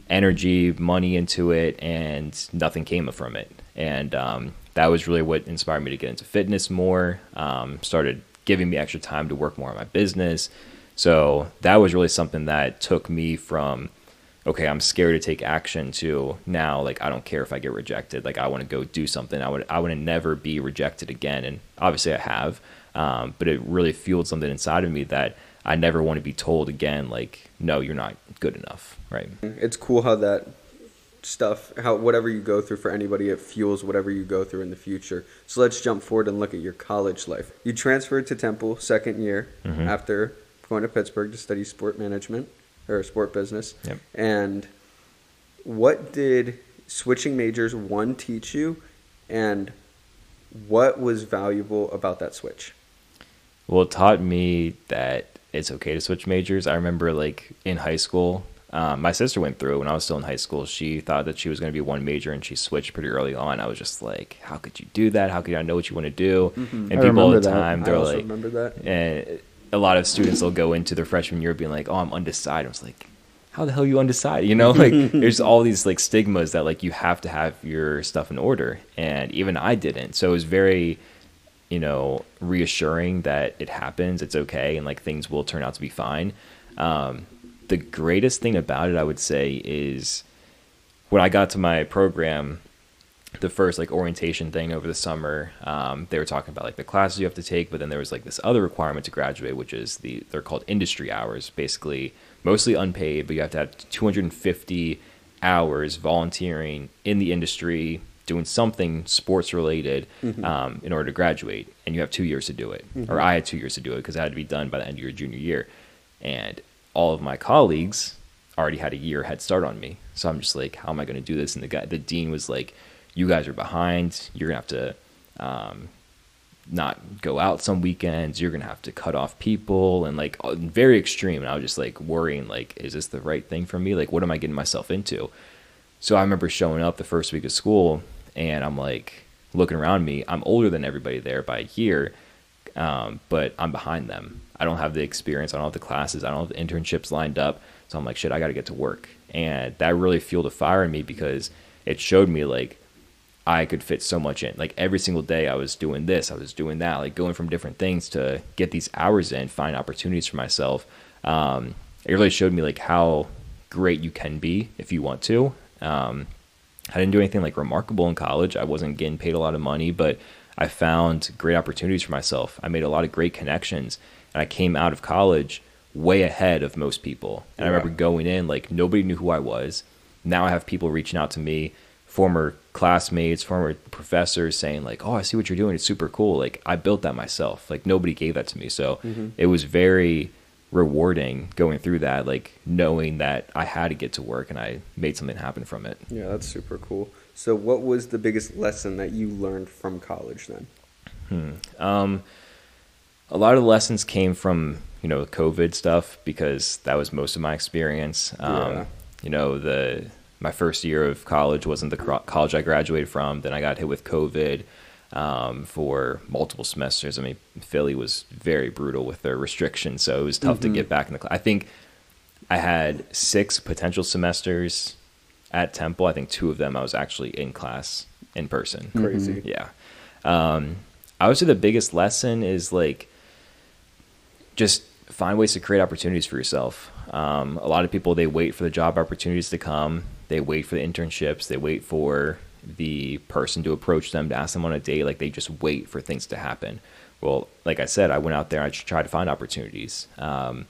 energy, 0.09 0.71
money 0.73 1.15
into 1.15 1.51
it, 1.51 1.77
and 1.79 2.35
nothing 2.53 2.85
came 2.85 3.11
from 3.11 3.35
it. 3.35 3.51
And 3.75 4.15
um, 4.15 4.53
that 4.73 4.87
was 4.87 5.07
really 5.07 5.21
what 5.21 5.47
inspired 5.47 5.81
me 5.81 5.91
to 5.91 5.97
get 5.97 6.09
into 6.09 6.23
fitness 6.23 6.69
more. 6.69 7.19
Um, 7.35 7.79
started 7.83 8.23
giving 8.47 8.69
me 8.69 8.77
extra 8.77 8.99
time 8.99 9.27
to 9.29 9.35
work 9.35 9.57
more 9.57 9.69
on 9.69 9.75
my 9.75 9.83
business. 9.83 10.49
So 10.95 11.51
that 11.61 11.75
was 11.75 11.93
really 11.93 12.07
something 12.07 12.45
that 12.45 12.81
took 12.81 13.09
me 13.09 13.35
from 13.35 13.89
okay, 14.47 14.65
I'm 14.65 14.79
scared 14.79 15.21
to 15.21 15.23
take 15.23 15.43
action 15.43 15.91
to 15.91 16.37
now 16.45 16.81
like 16.81 17.01
I 17.01 17.09
don't 17.09 17.25
care 17.25 17.43
if 17.43 17.51
I 17.51 17.59
get 17.59 17.73
rejected. 17.73 18.23
Like 18.23 18.37
I 18.37 18.47
want 18.47 18.61
to 18.63 18.67
go 18.67 18.85
do 18.85 19.05
something. 19.05 19.41
I 19.41 19.49
would 19.49 19.65
I 19.69 19.79
want 19.79 19.91
to 19.91 19.99
never 19.99 20.35
be 20.35 20.59
rejected 20.59 21.11
again. 21.11 21.43
And 21.43 21.59
obviously 21.77 22.13
I 22.13 22.17
have, 22.17 22.61
um, 22.95 23.35
but 23.37 23.47
it 23.49 23.61
really 23.61 23.91
fueled 23.91 24.27
something 24.27 24.49
inside 24.49 24.85
of 24.85 24.91
me 24.91 25.03
that 25.03 25.35
I 25.65 25.75
never 25.75 26.01
want 26.01 26.17
to 26.17 26.21
be 26.21 26.33
told 26.33 26.69
again. 26.69 27.09
Like 27.09 27.51
no, 27.59 27.81
you're 27.81 27.93
not 27.93 28.15
good 28.39 28.55
enough. 28.55 28.97
Right. 29.09 29.29
It's 29.41 29.75
cool 29.75 30.01
how 30.03 30.15
that 30.15 30.47
stuff, 31.27 31.73
how 31.77 31.95
whatever 31.95 32.29
you 32.29 32.39
go 32.39 32.61
through 32.61 32.77
for 32.77 32.89
anybody, 32.89 33.29
it 33.29 33.39
fuels 33.39 33.83
whatever 33.83 34.09
you 34.09 34.23
go 34.23 34.43
through 34.43 34.61
in 34.61 34.69
the 34.69 34.75
future. 34.75 35.25
So 35.45 35.59
let's 35.61 35.81
jump 35.81 36.01
forward 36.01 36.27
and 36.27 36.39
look 36.39 36.53
at 36.53 36.61
your 36.61 36.73
college 36.73 37.27
life. 37.27 37.51
You 37.63 37.73
transferred 37.73 38.27
to 38.27 38.35
Temple 38.35 38.77
second 38.77 39.21
year 39.21 39.49
Mhm. 39.65 39.87
after 39.87 40.33
going 40.69 40.83
to 40.83 40.87
Pittsburgh 40.87 41.31
to 41.31 41.37
study 41.37 41.63
sport 41.63 41.99
management 41.99 42.49
or 42.87 43.03
sport 43.03 43.33
business. 43.33 43.73
Yep. 43.83 43.97
And 44.15 44.67
what 45.63 46.13
did 46.13 46.59
switching 46.87 47.35
majors 47.35 47.75
one 47.75 48.15
teach 48.15 48.53
you, 48.53 48.81
and 49.29 49.71
what 50.67 50.99
was 50.99 51.23
valuable 51.23 51.91
about 51.91 52.19
that 52.19 52.33
switch? 52.33 52.73
Well, 53.67 53.81
it 53.83 53.91
taught 53.91 54.21
me 54.21 54.75
that 54.87 55.39
it's 55.51 55.71
okay 55.71 55.93
to 55.93 55.99
switch 55.99 56.25
majors. 56.25 56.67
I 56.67 56.75
remember, 56.75 57.11
like, 57.11 57.51
in 57.65 57.77
high 57.77 57.97
school, 57.97 58.45
um, 58.71 59.01
my 59.01 59.11
sister 59.13 59.39
went 59.39 59.59
through 59.59 59.79
when 59.79 59.87
I 59.87 59.93
was 59.93 60.03
still 60.03 60.17
in 60.17 60.23
high 60.23 60.35
school. 60.35 60.65
She 60.65 60.99
thought 60.99 61.25
that 61.25 61.37
she 61.39 61.47
was 61.49 61.59
going 61.59 61.69
to 61.69 61.73
be 61.73 61.81
one 61.81 62.03
major 62.03 62.33
and 62.33 62.43
she 62.43 62.55
switched 62.55 62.93
pretty 62.93 63.09
early 63.09 63.33
on. 63.33 63.59
I 63.59 63.67
was 63.67 63.77
just 63.77 64.01
like, 64.01 64.37
how 64.41 64.57
could 64.57 64.79
you 64.79 64.87
do 64.93 65.09
that? 65.11 65.29
How 65.31 65.41
could 65.41 65.51
you 65.51 65.57
not 65.57 65.65
know 65.65 65.75
what 65.75 65.89
you 65.89 65.95
want 65.95 66.05
to 66.05 66.09
do? 66.11 66.51
And 66.55 66.91
I 66.91 66.95
people 66.97 67.19
all 67.19 67.31
the 67.31 67.39
that. 67.39 67.49
time, 67.49 67.83
they're 67.83 67.97
like, 67.97 68.17
remember 68.17 68.49
that. 68.49 68.85
and 68.85 69.39
a 69.71 69.77
lot 69.77 69.97
of 69.97 70.05
students 70.07 70.41
will 70.41 70.51
go 70.51 70.73
into 70.73 70.95
their 70.95 71.05
freshman 71.05 71.41
year 71.41 71.53
being 71.53 71.71
like, 71.71 71.89
"Oh, 71.89 71.95
I'm 71.95 72.13
undecided." 72.13 72.67
I 72.67 72.69
was 72.69 72.83
like, 72.83 73.07
"How 73.51 73.65
the 73.65 73.71
hell 73.73 73.83
are 73.83 73.87
you 73.87 73.99
undecided?" 73.99 74.49
You 74.49 74.55
know, 74.55 74.71
like 74.71 74.93
there's 75.11 75.39
all 75.41 75.61
these 75.61 75.85
like 75.85 75.99
stigmas 75.99 76.51
that 76.53 76.63
like 76.63 76.83
you 76.83 76.91
have 76.91 77.19
to 77.21 77.29
have 77.29 77.53
your 77.63 78.01
stuff 78.03 78.31
in 78.31 78.37
order, 78.37 78.79
and 78.97 79.31
even 79.33 79.57
I 79.57 79.75
didn't. 79.75 80.13
So 80.15 80.29
it 80.29 80.31
was 80.31 80.43
very, 80.45 80.99
you 81.69 81.79
know, 81.79 82.23
reassuring 82.39 83.23
that 83.23 83.55
it 83.59 83.69
happens, 83.69 84.21
it's 84.21 84.35
okay, 84.35 84.77
and 84.77 84.85
like 84.85 85.01
things 85.01 85.29
will 85.29 85.43
turn 85.43 85.63
out 85.63 85.73
to 85.73 85.81
be 85.81 85.89
fine. 85.89 86.31
Um, 86.77 87.25
the 87.67 87.77
greatest 87.77 88.41
thing 88.41 88.55
about 88.55 88.89
it, 88.89 88.95
I 88.97 89.03
would 89.03 89.19
say, 89.19 89.61
is 89.63 90.23
when 91.09 91.21
I 91.21 91.29
got 91.29 91.49
to 91.51 91.57
my 91.57 91.83
program, 91.83 92.61
the 93.39 93.49
first 93.49 93.77
like 93.77 93.91
orientation 93.91 94.51
thing 94.51 94.71
over 94.73 94.87
the 94.87 94.95
summer, 94.95 95.51
um, 95.63 96.07
they 96.09 96.17
were 96.17 96.25
talking 96.25 96.51
about 96.51 96.63
like 96.63 96.75
the 96.77 96.83
classes 96.83 97.19
you 97.19 97.25
have 97.25 97.35
to 97.35 97.43
take, 97.43 97.69
but 97.69 97.79
then 97.79 97.89
there 97.89 97.99
was 97.99 98.11
like 98.11 98.23
this 98.23 98.39
other 98.43 98.61
requirement 98.61 99.05
to 99.05 99.11
graduate, 99.11 99.55
which 99.55 99.73
is 99.73 99.97
the 99.97 100.23
they're 100.31 100.41
called 100.41 100.63
industry 100.67 101.11
hours, 101.11 101.49
basically 101.51 102.13
mostly 102.43 102.73
unpaid, 102.73 103.27
but 103.27 103.35
you 103.35 103.41
have 103.41 103.51
to 103.51 103.57
have 103.57 103.77
250 103.89 104.99
hours 105.43 105.97
volunteering 105.97 106.89
in 107.05 107.19
the 107.19 107.31
industry 107.31 108.01
doing 108.25 108.43
something 108.43 109.05
sports 109.05 109.53
related 109.53 110.07
um, 110.43 110.81
in 110.83 110.91
order 110.91 111.05
to 111.05 111.11
graduate, 111.11 111.73
and 111.85 111.95
you 111.95 112.01
have 112.01 112.09
two 112.11 112.23
years 112.23 112.45
to 112.47 112.53
do 112.53 112.71
it. 112.71 112.85
Or 113.09 113.21
I 113.21 113.35
had 113.35 113.45
two 113.45 113.57
years 113.57 113.75
to 113.75 113.81
do 113.81 113.93
it 113.93 113.97
because 113.97 114.15
it 114.15 114.19
had 114.19 114.31
to 114.31 114.35
be 114.35 114.43
done 114.43 114.69
by 114.69 114.79
the 114.79 114.87
end 114.87 114.97
of 114.97 115.03
your 115.03 115.11
junior 115.11 115.37
year, 115.37 115.67
and 116.21 116.59
all 116.97 117.13
of 117.13 117.21
my 117.21 117.37
colleagues 117.37 118.15
already 118.57 118.77
had 118.77 118.91
a 118.91 118.97
year 118.97 119.21
head 119.21 119.39
start 119.39 119.63
on 119.63 119.79
me. 119.79 119.97
So 120.15 120.27
I'm 120.29 120.39
just 120.39 120.55
like, 120.55 120.77
how 120.77 120.89
am 120.89 120.99
I 120.99 121.05
going 121.05 121.15
to 121.15 121.21
do 121.21 121.37
this? 121.37 121.55
And 121.55 121.61
the 121.61 121.67
guy, 121.67 121.85
the 121.85 121.99
dean 121.99 122.31
was 122.31 122.49
like, 122.49 122.73
you 123.17 123.27
guys 123.27 123.47
are 123.47 123.53
behind. 123.53 124.29
You're 124.33 124.49
gonna 124.49 124.59
have 124.59 124.67
to 124.67 124.95
um, 125.39 125.89
not 126.69 127.21
go 127.21 127.39
out 127.39 127.61
some 127.61 127.81
weekends. 127.81 128.39
You're 128.39 128.51
gonna 128.51 128.65
have 128.65 128.81
to 128.83 128.91
cut 128.91 129.15
off 129.15 129.39
people 129.39 130.05
and 130.05 130.15
like 130.15 130.37
uh, 130.41 130.53
very 130.53 130.99
extreme. 130.99 131.41
And 131.41 131.49
I 131.49 131.55
was 131.55 131.63
just 131.63 131.79
like 131.79 131.99
worrying, 131.99 132.47
like, 132.47 132.77
is 132.77 132.93
this 132.93 133.07
the 133.07 133.19
right 133.21 133.43
thing 133.43 133.65
for 133.65 133.79
me? 133.79 133.95
Like, 133.95 134.11
what 134.11 134.21
am 134.21 134.29
I 134.29 134.37
getting 134.37 134.55
myself 134.55 134.91
into? 134.91 135.31
So 135.99 136.15
I 136.15 136.21
remember 136.21 136.47
showing 136.47 136.83
up 136.83 136.97
the 136.97 137.03
first 137.03 137.33
week 137.33 137.43
of 137.43 137.51
school, 137.51 138.03
and 138.35 138.63
I'm 138.63 138.77
like 138.77 139.25
looking 139.53 139.77
around 139.77 140.05
me. 140.05 140.23
I'm 140.27 140.43
older 140.43 140.69
than 140.69 140.85
everybody 140.85 141.17
there 141.17 141.41
by 141.41 141.59
a 141.59 141.67
year, 141.73 142.13
um, 142.75 143.19
but 143.29 143.55
I'm 143.57 143.71
behind 143.71 144.09
them. 144.09 144.41
I 144.59 144.65
don't 144.65 144.77
have 144.77 144.93
the 144.93 145.03
experience. 145.03 145.53
I 145.53 145.57
don't 145.57 145.65
have 145.65 145.73
the 145.73 145.79
classes. 145.79 146.23
I 146.23 146.31
don't 146.31 146.47
have 146.47 146.49
the 146.49 146.55
internships 146.55 147.11
lined 147.11 147.37
up. 147.37 147.61
So 147.87 147.97
I'm 147.97 148.05
like, 148.05 148.17
shit, 148.17 148.31
I 148.31 148.39
got 148.39 148.47
to 148.47 148.53
get 148.53 148.65
to 148.67 148.73
work. 148.73 149.09
And 149.33 149.77
that 149.77 149.95
really 149.95 150.19
fueled 150.19 150.45
a 150.45 150.49
fire 150.49 150.83
in 150.83 150.91
me 150.91 151.01
because 151.01 151.51
it 151.85 151.99
showed 151.99 152.29
me 152.29 152.43
like 152.45 152.81
I 153.45 153.65
could 153.65 153.83
fit 153.83 154.03
so 154.03 154.19
much 154.19 154.43
in. 154.43 154.55
Like 154.57 154.73
every 154.77 154.99
single 154.99 155.23
day, 155.23 155.47
I 155.47 155.55
was 155.55 155.75
doing 155.75 156.05
this, 156.05 156.31
I 156.31 156.35
was 156.35 156.51
doing 156.51 156.79
that, 156.79 156.97
like 156.97 157.15
going 157.15 157.33
from 157.33 157.49
different 157.49 157.77
things 157.77 158.09
to 158.09 158.41
get 158.57 158.71
these 158.71 158.89
hours 158.93 159.31
in, 159.31 159.47
find 159.47 159.75
opportunities 159.75 160.27
for 160.27 160.35
myself. 160.35 160.85
Um, 161.23 161.75
it 162.03 162.13
really 162.13 162.29
showed 162.29 162.51
me 162.51 162.61
like 162.61 162.79
how 162.79 163.27
great 163.69 164.01
you 164.01 164.11
can 164.11 164.39
be 164.39 164.69
if 164.77 164.91
you 164.91 165.01
want 165.01 165.21
to. 165.23 165.53
Um, 165.81 166.27
I 166.89 166.99
didn't 166.99 167.11
do 167.11 167.19
anything 167.19 167.41
like 167.41 167.57
remarkable 167.57 168.07
in 168.07 168.15
college. 168.15 168.57
I 168.57 168.63
wasn't 168.63 168.97
getting 168.97 169.17
paid 169.17 169.33
a 169.33 169.39
lot 169.39 169.55
of 169.55 169.61
money, 169.61 169.91
but 169.91 170.19
I 170.57 170.67
found 170.67 171.31
great 171.37 171.55
opportunities 171.55 172.03
for 172.03 172.11
myself. 172.11 172.59
I 172.63 172.67
made 172.67 172.83
a 172.83 172.89
lot 172.89 173.03
of 173.03 173.11
great 173.11 173.33
connections, 173.33 173.99
and 174.37 174.43
I 174.43 174.45
came 174.45 174.75
out 174.75 174.93
of 174.93 175.01
college 175.01 175.63
way 175.95 176.21
ahead 176.21 176.61
of 176.61 176.77
most 176.77 177.01
people. 177.01 177.47
And 177.57 177.65
I 177.65 177.71
remember 177.71 177.89
going 177.89 178.27
in 178.27 178.45
like 178.45 178.69
nobody 178.69 179.01
knew 179.01 179.15
who 179.15 179.31
I 179.31 179.39
was. 179.39 179.83
Now 180.23 180.45
I 180.45 180.51
have 180.51 180.67
people 180.67 180.91
reaching 180.91 181.17
out 181.17 181.31
to 181.31 181.39
me, 181.39 181.73
former 182.05 182.53
classmates, 182.71 183.41
former 183.41 183.73
professors 183.73 184.55
saying 184.55 184.83
like, 184.83 185.03
"Oh, 185.03 185.13
I 185.13 185.23
see 185.23 185.37
what 185.37 185.49
you're 185.49 185.57
doing. 185.57 185.73
It's 185.73 185.83
super 185.83 186.07
cool." 186.07 186.37
Like 186.37 186.61
I 186.67 186.75
built 186.75 187.01
that 187.01 187.15
myself. 187.15 187.67
Like 187.71 187.87
nobody 187.87 188.13
gave 188.13 188.35
that 188.35 188.45
to 188.49 188.59
me. 188.59 188.69
So 188.69 188.99
it 189.37 189.47
was 189.47 189.63
very 189.63 190.29
rewarding 190.71 191.47
going 191.55 191.79
through 191.79 191.97
that 191.97 192.27
like 192.27 192.51
knowing 192.63 193.17
that 193.19 193.49
I 193.55 193.63
had 193.63 193.87
to 193.87 193.95
get 193.95 194.13
to 194.13 194.21
work 194.21 194.51
and 194.51 194.59
I 194.59 194.81
made 194.95 195.17
something 195.17 195.37
happen 195.37 195.65
from 195.65 195.87
it. 195.87 195.97
Yeah, 196.11 196.27
that's 196.27 196.47
super 196.47 196.77
cool. 196.77 197.09
So, 197.33 197.55
what 197.55 197.81
was 197.81 198.09
the 198.09 198.19
biggest 198.19 198.55
lesson 198.55 198.97
that 198.97 199.13
you 199.13 199.29
learned 199.29 199.69
from 199.69 199.99
college 199.99 200.45
then? 200.45 200.67
Um, 201.79 202.23
a 203.29 203.37
lot 203.37 203.55
of 203.55 203.61
the 203.61 203.67
lessons 203.67 204.03
came 204.03 204.33
from 204.33 204.77
you 205.01 205.09
know 205.09 205.25
COVID 205.25 205.73
stuff 205.73 206.17
because 206.23 206.77
that 206.77 206.95
was 206.95 207.11
most 207.13 207.35
of 207.35 207.41
my 207.41 207.53
experience. 207.53 208.33
Um, 208.39 208.71
Yeah. 208.71 208.85
You 209.23 209.29
know 209.31 209.57
the 209.57 210.05
my 210.39 210.51
first 210.51 210.83
year 210.83 211.03
of 211.05 211.25
college 211.25 211.65
wasn't 211.65 211.89
the 211.89 211.97
college 211.97 212.53
I 212.53 212.61
graduated 212.61 213.09
from. 213.09 213.41
Then 213.41 213.53
I 213.53 213.61
got 213.61 213.79
hit 213.79 213.87
with 213.87 214.03
COVID 214.03 214.63
um, 215.11 215.65
for 215.65 216.21
multiple 216.27 216.63
semesters. 216.63 217.17
I 217.17 217.23
mean, 217.23 217.37
Philly 217.59 217.95
was 217.95 218.25
very 218.29 218.69
brutal 218.69 219.05
with 219.05 219.23
their 219.23 219.37
restrictions, 219.37 220.03
so 220.03 220.21
it 220.21 220.23
was 220.23 220.37
tough 220.37 220.59
to 220.59 220.69
get 220.69 220.87
back 220.87 221.07
in 221.07 221.13
the 221.13 221.19
class. 221.19 221.33
I 221.33 221.39
think 221.39 221.67
I 222.49 222.57
had 222.57 223.03
six 223.15 223.59
potential 223.59 224.03
semesters 224.03 224.95
at 225.51 225.73
Temple. 225.73 226.05
I 226.05 226.13
think 226.13 226.29
two 226.29 226.51
of 226.51 226.57
them 226.59 226.77
I 226.77 226.81
was 226.81 226.93
actually 226.93 227.29
in 227.31 227.51
class 227.51 228.05
in 228.35 228.47
person. 228.47 228.91
Crazy. 228.95 229.41
Yeah. 229.43 229.69
Um, 230.23 230.77
I 231.19 231.27
would 231.27 231.37
say 231.37 231.47
the 231.47 231.55
biggest 231.55 231.93
lesson 231.93 232.43
is 232.43 232.71
like 232.71 233.09
just 234.57 234.83
find 235.05 235.37
ways 235.37 235.53
to 235.53 235.61
create 235.61 235.81
opportunities 235.81 236.25
for 236.25 236.35
yourself. 236.35 236.91
Um, 237.11 237.57
a 237.57 237.67
lot 237.67 237.85
of 237.85 237.91
people 237.91 238.13
they 238.15 238.27
wait 238.27 238.53
for 238.53 238.63
the 238.63 238.69
job 238.69 238.97
opportunities 238.97 239.49
to 239.51 239.57
come. 239.57 240.03
They 240.27 240.41
wait 240.41 240.63
for 240.63 240.75
the 240.75 240.85
internships. 240.85 241.47
They 241.47 241.55
wait 241.55 241.85
for 241.85 242.39
the 242.61 243.19
person 243.29 243.63
to 243.63 243.71
approach 243.71 244.11
them 244.11 244.27
to 244.27 244.35
ask 244.35 244.53
them 244.53 244.65
on 244.65 244.73
a 244.73 244.79
date. 244.79 245.05
Like 245.05 245.19
they 245.19 245.29
just 245.29 245.49
wait 245.61 245.87
for 245.87 246.01
things 246.01 246.27
to 246.27 246.35
happen. 246.35 246.81
Well, 247.21 247.47
like 247.63 247.79
I 247.79 247.85
said, 247.85 248.11
I 248.11 248.17
went 248.17 248.35
out 248.35 248.49
there 248.49 248.61
I 248.61 248.69
tried 248.69 249.03
to 249.03 249.09
find 249.09 249.29
opportunities. 249.29 250.07
Um, 250.17 250.65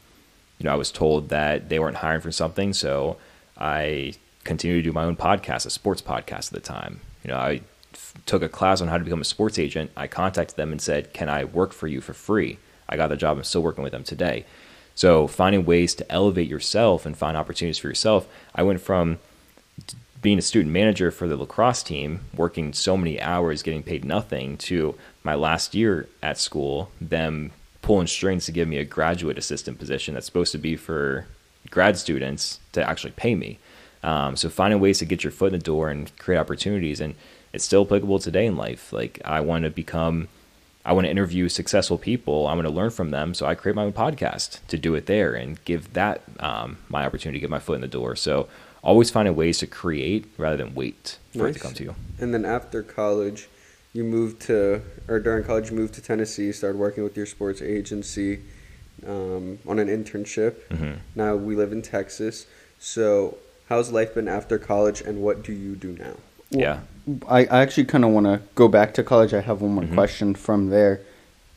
you 0.60 0.65
know, 0.65 0.73
I 0.73 0.76
was 0.76 0.91
told 0.91 1.30
that 1.30 1.69
they 1.69 1.80
weren't 1.80 1.97
hiring 1.97 2.21
for 2.21 2.32
something, 2.32 2.73
so 2.73 3.17
I 3.58 4.13
continued 4.43 4.84
to 4.84 4.89
do 4.89 4.93
my 4.93 5.04
own 5.04 5.15
podcast, 5.15 5.65
a 5.65 5.69
sports 5.69 6.02
podcast 6.02 6.47
at 6.47 6.54
the 6.54 6.60
time. 6.60 7.02
You 7.23 7.32
know, 7.32 7.38
I 7.38 7.62
f- 7.93 8.13
took 8.26 8.41
a 8.41 8.50
class 8.50 8.82
on 8.82 8.88
how 8.88 8.97
to 8.97 9.04
become 9.04 9.21
a 9.21 9.26
sports 9.26 9.60
agent. 9.60 9.91
I 9.97 10.08
contacted 10.08 10.56
them 10.56 10.71
and 10.71 10.82
said, 10.82 11.13
"Can 11.13 11.30
I 11.30 11.43
work 11.43 11.73
for 11.73 11.88
you 11.88 12.02
for 12.02 12.13
free?" 12.13 12.58
I 12.89 12.97
got 12.97 13.08
the 13.08 13.17
job. 13.17 13.38
I'm 13.38 13.43
still 13.43 13.63
working 13.63 13.84
with 13.84 13.93
them 13.93 14.04
today. 14.04 14.45
So, 14.95 15.28
finding 15.28 15.65
ways 15.65 15.93
to 15.95 16.12
elevate 16.12 16.47
yourself 16.47 17.06
and 17.06 17.15
find 17.15 17.38
opportunities 17.38 17.78
for 17.78 17.88
yourself. 17.88 18.28
I 18.56 18.63
went 18.63 18.82
from 18.82 19.19
being 20.21 20.39
a 20.39 20.41
student 20.41 20.73
manager 20.73 21.12
for 21.12 21.28
the 21.28 21.38
lacrosse 21.38 21.84
team, 21.84 22.21
working 22.36 22.73
so 22.73 22.97
many 22.97 23.21
hours, 23.21 23.62
getting 23.62 23.84
paid 23.84 24.04
nothing, 24.04 24.58
to 24.58 24.95
my 25.23 25.36
last 25.36 25.76
year 25.76 26.10
at 26.23 26.39
school, 26.39 26.89
them 27.00 27.52
pulling 27.82 28.08
strings 28.08 28.45
to 28.45 28.52
give 28.52 28.67
me 28.67 28.78
a 28.78 28.84
graduate 28.84 29.38
assistant 29.38 29.78
position 29.78 30.13
that's 30.13 30.26
supposed 30.26 30.52
to 30.52 30.58
be 30.58 30.76
for 30.76 31.28
grad 31.69 31.97
students 31.97 32.60
to 32.71 32.84
actually 32.88 33.12
pay 33.12 33.36
me. 33.36 33.60
Um, 34.04 34.36
so 34.36 34.50
finding 34.50 34.80
ways 34.80 35.00
to 35.00 35.06
get 35.06 35.23
your 35.23 35.32
foot 35.32 35.54
in 35.54 35.60
the 35.60 35.63
door 35.63 35.89
and 35.89 36.15
create 36.17 36.39
opportunities, 36.39 37.00
and 37.00 37.15
it's 37.54 37.63
still 37.63 37.84
applicable 37.84 38.19
today 38.19 38.45
in 38.45 38.56
life. 38.56 38.91
Like 38.91 39.21
I 39.23 39.41
want 39.41 39.63
to 39.63 39.69
become, 39.69 40.28
I 40.88 40.93
want 40.93 41.04
to 41.04 41.12
interview 41.12 41.50
successful 41.50 41.97
people. 41.97 42.47
I 42.47 42.54
want 42.54 42.65
to 42.65 42.73
learn 42.73 42.91
from 42.91 43.10
them. 43.10 43.34
So 43.34 43.45
I 43.45 43.56
create 43.56 43.76
my 43.76 43.84
own 43.84 43.91
podcast 43.91 44.65
to 44.69 44.78
do 44.78 44.95
it 44.95 45.06
there 45.06 45.34
and 45.34 45.63
give 45.65 45.91
that 45.93 46.21
um, 46.39 46.78
my 46.88 47.06
opportunity 47.06 47.39
to 47.39 47.41
get 47.41 47.50
my 47.50 47.60
foot 47.60 47.76
in 47.76 47.82
the 47.82 47.89
door. 47.89 48.15
So 48.15 48.47
always 48.82 49.10
finding 49.10 49.36
ways 49.36 49.58
to 49.58 49.67
create 49.67 50.32
rather 50.38 50.56
than 50.56 50.73
wait 50.73 51.17
for 51.36 51.50
it 51.50 51.54
to 51.54 51.60
come 51.60 51.73
to 51.73 51.84
you. 51.84 51.95
And 52.19 52.34
then 52.34 52.45
after 52.45 52.82
college, 52.82 53.50
you 53.91 54.06
moved 54.06 54.41
to, 54.43 54.82
or 55.10 55.19
during 55.19 55.43
college, 55.43 55.71
you 55.71 55.76
moved 55.76 55.93
to 55.95 56.02
Tennessee, 56.02 56.54
started 56.54 56.78
working 56.78 57.04
with 57.04 57.17
your 57.17 57.26
sports 57.26 57.62
agency 57.62 58.39
um, 59.06 59.60
on 59.67 59.80
an 59.80 59.89
internship. 59.89 60.56
Mhm. 60.69 61.00
Now 61.15 61.36
we 61.36 61.54
live 61.56 61.73
in 61.73 61.82
Texas. 61.82 62.47
So, 62.80 63.39
how's 63.67 63.91
life 63.91 64.13
been 64.15 64.28
after 64.28 64.58
college, 64.58 65.02
and 65.02 65.21
what 65.21 65.43
do 65.43 65.52
you 65.52 65.76
do 65.76 65.97
now? 66.00 66.15
yeah. 66.50 66.80
I, 67.27 67.45
I 67.45 67.61
actually 67.61 67.85
kind 67.85 68.03
of 68.05 68.11
want 68.11 68.25
to 68.25 68.41
go 68.55 68.67
back 68.67 68.93
to 68.95 69.03
college. 69.03 69.33
I 69.33 69.41
have 69.41 69.61
one 69.61 69.71
more 69.75 69.83
Mhm. 69.85 69.93
question 69.93 70.35
from 70.35 70.69
there. 70.69 70.99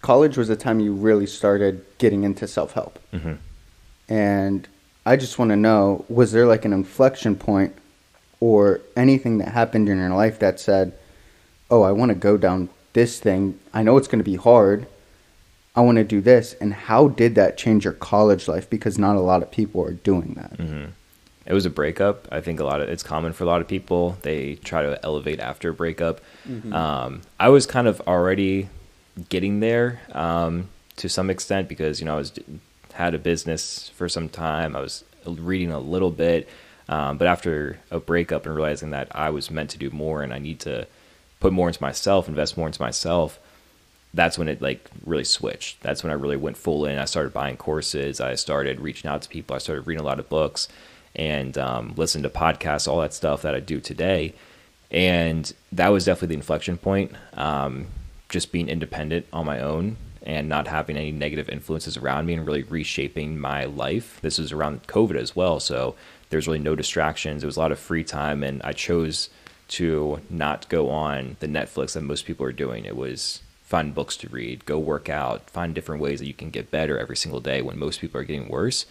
College 0.02 0.36
was 0.38 0.48
the 0.48 0.56
time 0.56 0.80
you 0.80 0.92
really 0.92 1.26
started 1.26 1.84
getting 1.98 2.22
into 2.24 2.46
self 2.46 2.72
help. 2.72 2.98
hmm 3.12 3.34
And 4.08 4.66
I 5.06 5.16
just 5.16 5.38
want 5.38 5.50
to 5.50 5.56
know 5.56 6.04
was 6.08 6.32
there 6.32 6.46
like 6.46 6.64
an 6.64 6.72
inflection 6.72 7.36
point 7.36 7.74
or 8.40 8.80
anything 8.96 9.38
that 9.38 9.48
happened 9.48 9.88
in 9.88 9.98
your 9.98 10.10
life 10.10 10.38
that 10.38 10.58
said, 10.60 10.92
"Oh, 11.70 11.82
I 11.82 11.92
want 11.92 12.08
to 12.10 12.14
go 12.14 12.36
down 12.36 12.68
this 12.92 13.18
thing. 13.20 13.58
I 13.74 13.82
know 13.82 13.96
it's 13.98 14.08
going 14.08 14.18
to 14.24 14.30
be 14.30 14.36
hard. 14.36 14.86
I 15.76 15.80
want 15.82 15.96
to 15.98 16.04
do 16.04 16.20
this." 16.20 16.54
And 16.60 16.72
how 16.72 17.08
did 17.08 17.34
that 17.34 17.56
change 17.58 17.84
your 17.84 17.92
college 17.94 18.48
life? 18.48 18.68
Because 18.70 18.98
not 18.98 19.16
a 19.16 19.20
lot 19.20 19.42
of 19.42 19.50
people 19.50 19.82
are 19.84 19.92
doing 19.92 20.34
that. 20.36 20.56
Mm-hmm. 20.58 20.84
It 21.50 21.54
was 21.54 21.66
a 21.66 21.70
breakup. 21.70 22.28
I 22.30 22.40
think 22.40 22.60
a 22.60 22.64
lot 22.64 22.80
of 22.80 22.88
it's 22.88 23.02
common 23.02 23.32
for 23.32 23.42
a 23.42 23.46
lot 23.48 23.60
of 23.60 23.66
people. 23.66 24.16
They 24.22 24.54
try 24.54 24.82
to 24.82 25.04
elevate 25.04 25.40
after 25.40 25.70
a 25.70 25.74
breakup. 25.74 26.20
Um, 26.72 27.22
I 27.40 27.48
was 27.48 27.66
kind 27.66 27.88
of 27.88 28.00
already 28.06 28.68
getting 29.30 29.58
there 29.58 30.00
um, 30.12 30.68
to 30.94 31.08
some 31.08 31.28
extent 31.28 31.68
because 31.68 31.98
you 31.98 32.06
know 32.06 32.14
I 32.14 32.18
was 32.18 32.38
had 32.92 33.14
a 33.14 33.18
business 33.18 33.88
for 33.96 34.08
some 34.08 34.28
time. 34.28 34.76
I 34.76 34.80
was 34.80 35.02
reading 35.26 35.72
a 35.72 35.80
little 35.80 36.12
bit, 36.12 36.48
um, 36.88 37.18
but 37.18 37.26
after 37.26 37.80
a 37.90 37.98
breakup 37.98 38.46
and 38.46 38.54
realizing 38.54 38.90
that 38.90 39.08
I 39.10 39.30
was 39.30 39.50
meant 39.50 39.70
to 39.70 39.78
do 39.78 39.90
more 39.90 40.22
and 40.22 40.32
I 40.32 40.38
need 40.38 40.60
to 40.60 40.86
put 41.40 41.52
more 41.52 41.66
into 41.66 41.82
myself, 41.82 42.28
invest 42.28 42.56
more 42.56 42.68
into 42.68 42.80
myself, 42.80 43.40
that's 44.14 44.38
when 44.38 44.46
it 44.46 44.62
like 44.62 44.88
really 45.04 45.24
switched. 45.24 45.80
That's 45.80 46.04
when 46.04 46.12
I 46.12 46.14
really 46.14 46.36
went 46.36 46.56
full 46.56 46.86
in. 46.86 46.96
I 46.96 47.06
started 47.06 47.32
buying 47.32 47.56
courses. 47.56 48.20
I 48.20 48.36
started 48.36 48.78
reaching 48.78 49.10
out 49.10 49.22
to 49.22 49.28
people. 49.28 49.56
I 49.56 49.58
started 49.58 49.88
reading 49.88 50.04
a 50.04 50.06
lot 50.06 50.20
of 50.20 50.28
books 50.28 50.68
and 51.14 51.56
um, 51.58 51.94
listening 51.96 52.22
to 52.22 52.30
podcasts, 52.30 52.88
all 52.88 53.00
that 53.00 53.14
stuff 53.14 53.42
that 53.42 53.54
I 53.54 53.60
do 53.60 53.80
today. 53.80 54.34
And 54.90 55.52
that 55.72 55.88
was 55.88 56.04
definitely 56.04 56.34
the 56.34 56.40
inflection 56.40 56.76
point. 56.76 57.12
Um, 57.34 57.86
just 58.28 58.52
being 58.52 58.68
independent 58.68 59.26
on 59.32 59.44
my 59.44 59.60
own 59.60 59.96
and 60.22 60.48
not 60.48 60.68
having 60.68 60.96
any 60.96 61.10
negative 61.10 61.48
influences 61.48 61.96
around 61.96 62.26
me 62.26 62.34
and 62.34 62.46
really 62.46 62.62
reshaping 62.62 63.38
my 63.38 63.64
life. 63.64 64.18
This 64.22 64.38
was 64.38 64.52
around 64.52 64.86
COVID 64.86 65.16
as 65.16 65.34
well. 65.34 65.60
So 65.60 65.96
there's 66.28 66.46
really 66.46 66.58
no 66.58 66.76
distractions. 66.76 67.42
It 67.42 67.46
was 67.46 67.56
a 67.56 67.60
lot 67.60 67.72
of 67.72 67.78
free 67.78 68.04
time. 68.04 68.42
And 68.42 68.60
I 68.62 68.72
chose 68.72 69.30
to 69.68 70.20
not 70.28 70.68
go 70.68 70.90
on 70.90 71.36
the 71.40 71.46
Netflix 71.46 71.94
that 71.94 72.02
most 72.02 72.26
people 72.26 72.44
are 72.46 72.52
doing. 72.52 72.84
It 72.84 72.96
was 72.96 73.40
find 73.62 73.94
books 73.94 74.16
to 74.16 74.28
read, 74.28 74.66
go 74.66 74.78
work 74.78 75.08
out, 75.08 75.48
find 75.48 75.74
different 75.74 76.02
ways 76.02 76.18
that 76.18 76.26
you 76.26 76.34
can 76.34 76.50
get 76.50 76.72
better 76.72 76.98
every 76.98 77.16
single 77.16 77.40
day 77.40 77.62
when 77.62 77.78
most 77.78 78.00
people 78.00 78.20
are 78.20 78.24
getting 78.24 78.48
worse. 78.48 78.84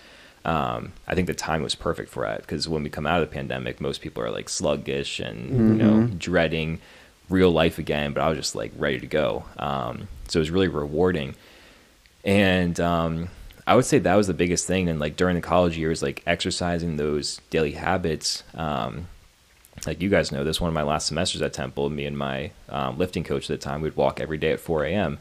Um, 0.45 0.93
I 1.07 1.15
think 1.15 1.27
the 1.27 1.33
time 1.33 1.61
was 1.61 1.75
perfect 1.75 2.09
for 2.09 2.23
that 2.23 2.41
because 2.41 2.67
when 2.67 2.83
we 2.83 2.89
come 2.89 3.05
out 3.05 3.21
of 3.21 3.29
the 3.29 3.33
pandemic, 3.33 3.81
most 3.81 4.01
people 4.01 4.23
are 4.23 4.31
like 4.31 4.49
sluggish 4.49 5.19
and 5.19 5.49
you 5.79 5.83
know 5.83 6.07
dreading 6.17 6.79
real 7.29 7.51
life 7.51 7.77
again. 7.77 8.13
But 8.13 8.21
I 8.21 8.29
was 8.29 8.37
just 8.37 8.55
like 8.55 8.71
ready 8.77 8.99
to 8.99 9.07
go. 9.07 9.45
Um, 9.57 10.07
so 10.27 10.39
it 10.39 10.41
was 10.41 10.51
really 10.51 10.67
rewarding, 10.67 11.35
and 12.23 12.79
um, 12.79 13.29
I 13.67 13.75
would 13.75 13.85
say 13.85 13.99
that 13.99 14.15
was 14.15 14.27
the 14.27 14.33
biggest 14.33 14.65
thing. 14.65 14.87
And 14.89 14.99
like 14.99 15.15
during 15.17 15.35
the 15.35 15.41
college 15.41 15.77
years, 15.77 16.01
like 16.01 16.23
exercising 16.25 16.97
those 16.97 17.41
daily 17.49 17.73
habits. 17.73 18.43
Um, 18.53 19.07
like 19.85 20.01
you 20.01 20.09
guys 20.09 20.31
know 20.31 20.43
this 20.43 20.59
one 20.59 20.67
of 20.67 20.73
my 20.73 20.83
last 20.83 21.07
semesters 21.07 21.41
at 21.41 21.53
temple 21.53 21.89
me 21.89 22.03
and 22.05 22.17
my 22.17 22.51
um, 22.67 22.97
lifting 22.97 23.23
coach 23.23 23.49
at 23.49 23.57
the 23.59 23.63
time 23.63 23.79
we'd 23.79 23.95
walk 23.95 24.19
every 24.19 24.37
day 24.37 24.51
at 24.51 24.59
4 24.59 24.83
a.m 24.83 25.17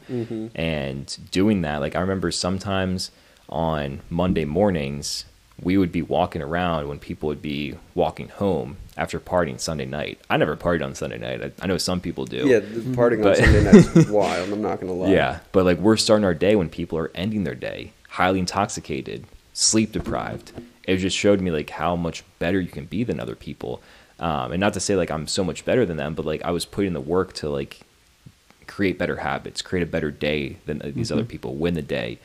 and 0.53 1.17
doing 1.31 1.61
that 1.61 1.77
like 1.79 1.95
i 1.95 2.01
remember 2.01 2.29
sometimes 2.29 3.09
on 3.49 3.99
monday 4.09 4.45
mornings 4.45 5.25
we 5.61 5.77
would 5.77 5.91
be 5.91 6.01
walking 6.01 6.41
around 6.41 6.87
when 6.87 6.97
people 6.99 7.27
would 7.27 7.41
be 7.41 7.75
walking 7.95 8.29
home 8.29 8.77
after 8.95 9.19
partying 9.19 9.59
sunday 9.59 9.85
night 9.85 10.19
i 10.29 10.37
never 10.37 10.55
partied 10.55 10.83
on 10.85 10.93
sunday 10.95 11.17
night 11.17 11.41
i, 11.43 11.51
I 11.63 11.67
know 11.67 11.77
some 11.77 11.99
people 11.99 12.25
do 12.25 12.47
Yeah, 12.47 12.59
the 12.59 12.79
partying 12.95 13.25
on 13.25 13.35
Sunday 13.35 13.63
night 13.63 13.95
is 13.95 14.07
wild. 14.09 14.53
I'm 14.53 14.61
not 14.61 14.79
gonna 14.79 14.93
lie. 14.93 15.11
yeah, 15.11 15.39
but 15.51 15.65
like 15.65 15.77
we're 15.79 15.97
starting 15.97 16.23
our 16.25 16.33
day 16.33 16.55
when 16.55 16.69
people 16.69 16.97
are 16.97 17.11
ending 17.15 17.43
their 17.43 17.55
day 17.55 17.91
highly 18.09 18.39
intoxicated, 18.39 19.23
sleep 19.53 19.91
deprived. 19.91 20.51
It 20.83 20.97
just 20.97 21.15
showed 21.15 21.39
me 21.41 21.51
like 21.51 21.69
how 21.69 21.95
much 21.95 22.23
better 22.39 22.59
you 22.59 22.67
can 22.69 22.85
be 22.85 23.03
than 23.03 23.19
other 23.19 23.35
people. 23.35 23.81
Um, 24.19 24.51
and 24.51 24.59
not 24.59 24.73
to 24.73 24.79
say 24.79 24.95
like 24.95 25.11
I'm 25.11 25.27
so 25.27 25.43
much 25.43 25.63
better 25.63 25.85
than 25.85 25.97
them, 25.97 26.15
but 26.15 26.25
like 26.25 26.41
I 26.43 26.51
was 26.51 26.65
putting 26.65 26.93
the 26.93 27.01
work 27.01 27.33
to 27.33 27.49
like 27.49 27.81
create 28.67 28.97
better 28.97 29.17
habits, 29.17 29.61
create 29.61 29.83
a 29.83 29.85
better 29.85 30.11
day 30.11 30.57
than 30.65 30.81
uh, 30.81 30.91
these 30.93 31.11
other 31.11 31.23
people, 31.23 31.55
win 31.55 31.75
the 31.75 31.81
day. 31.81 32.17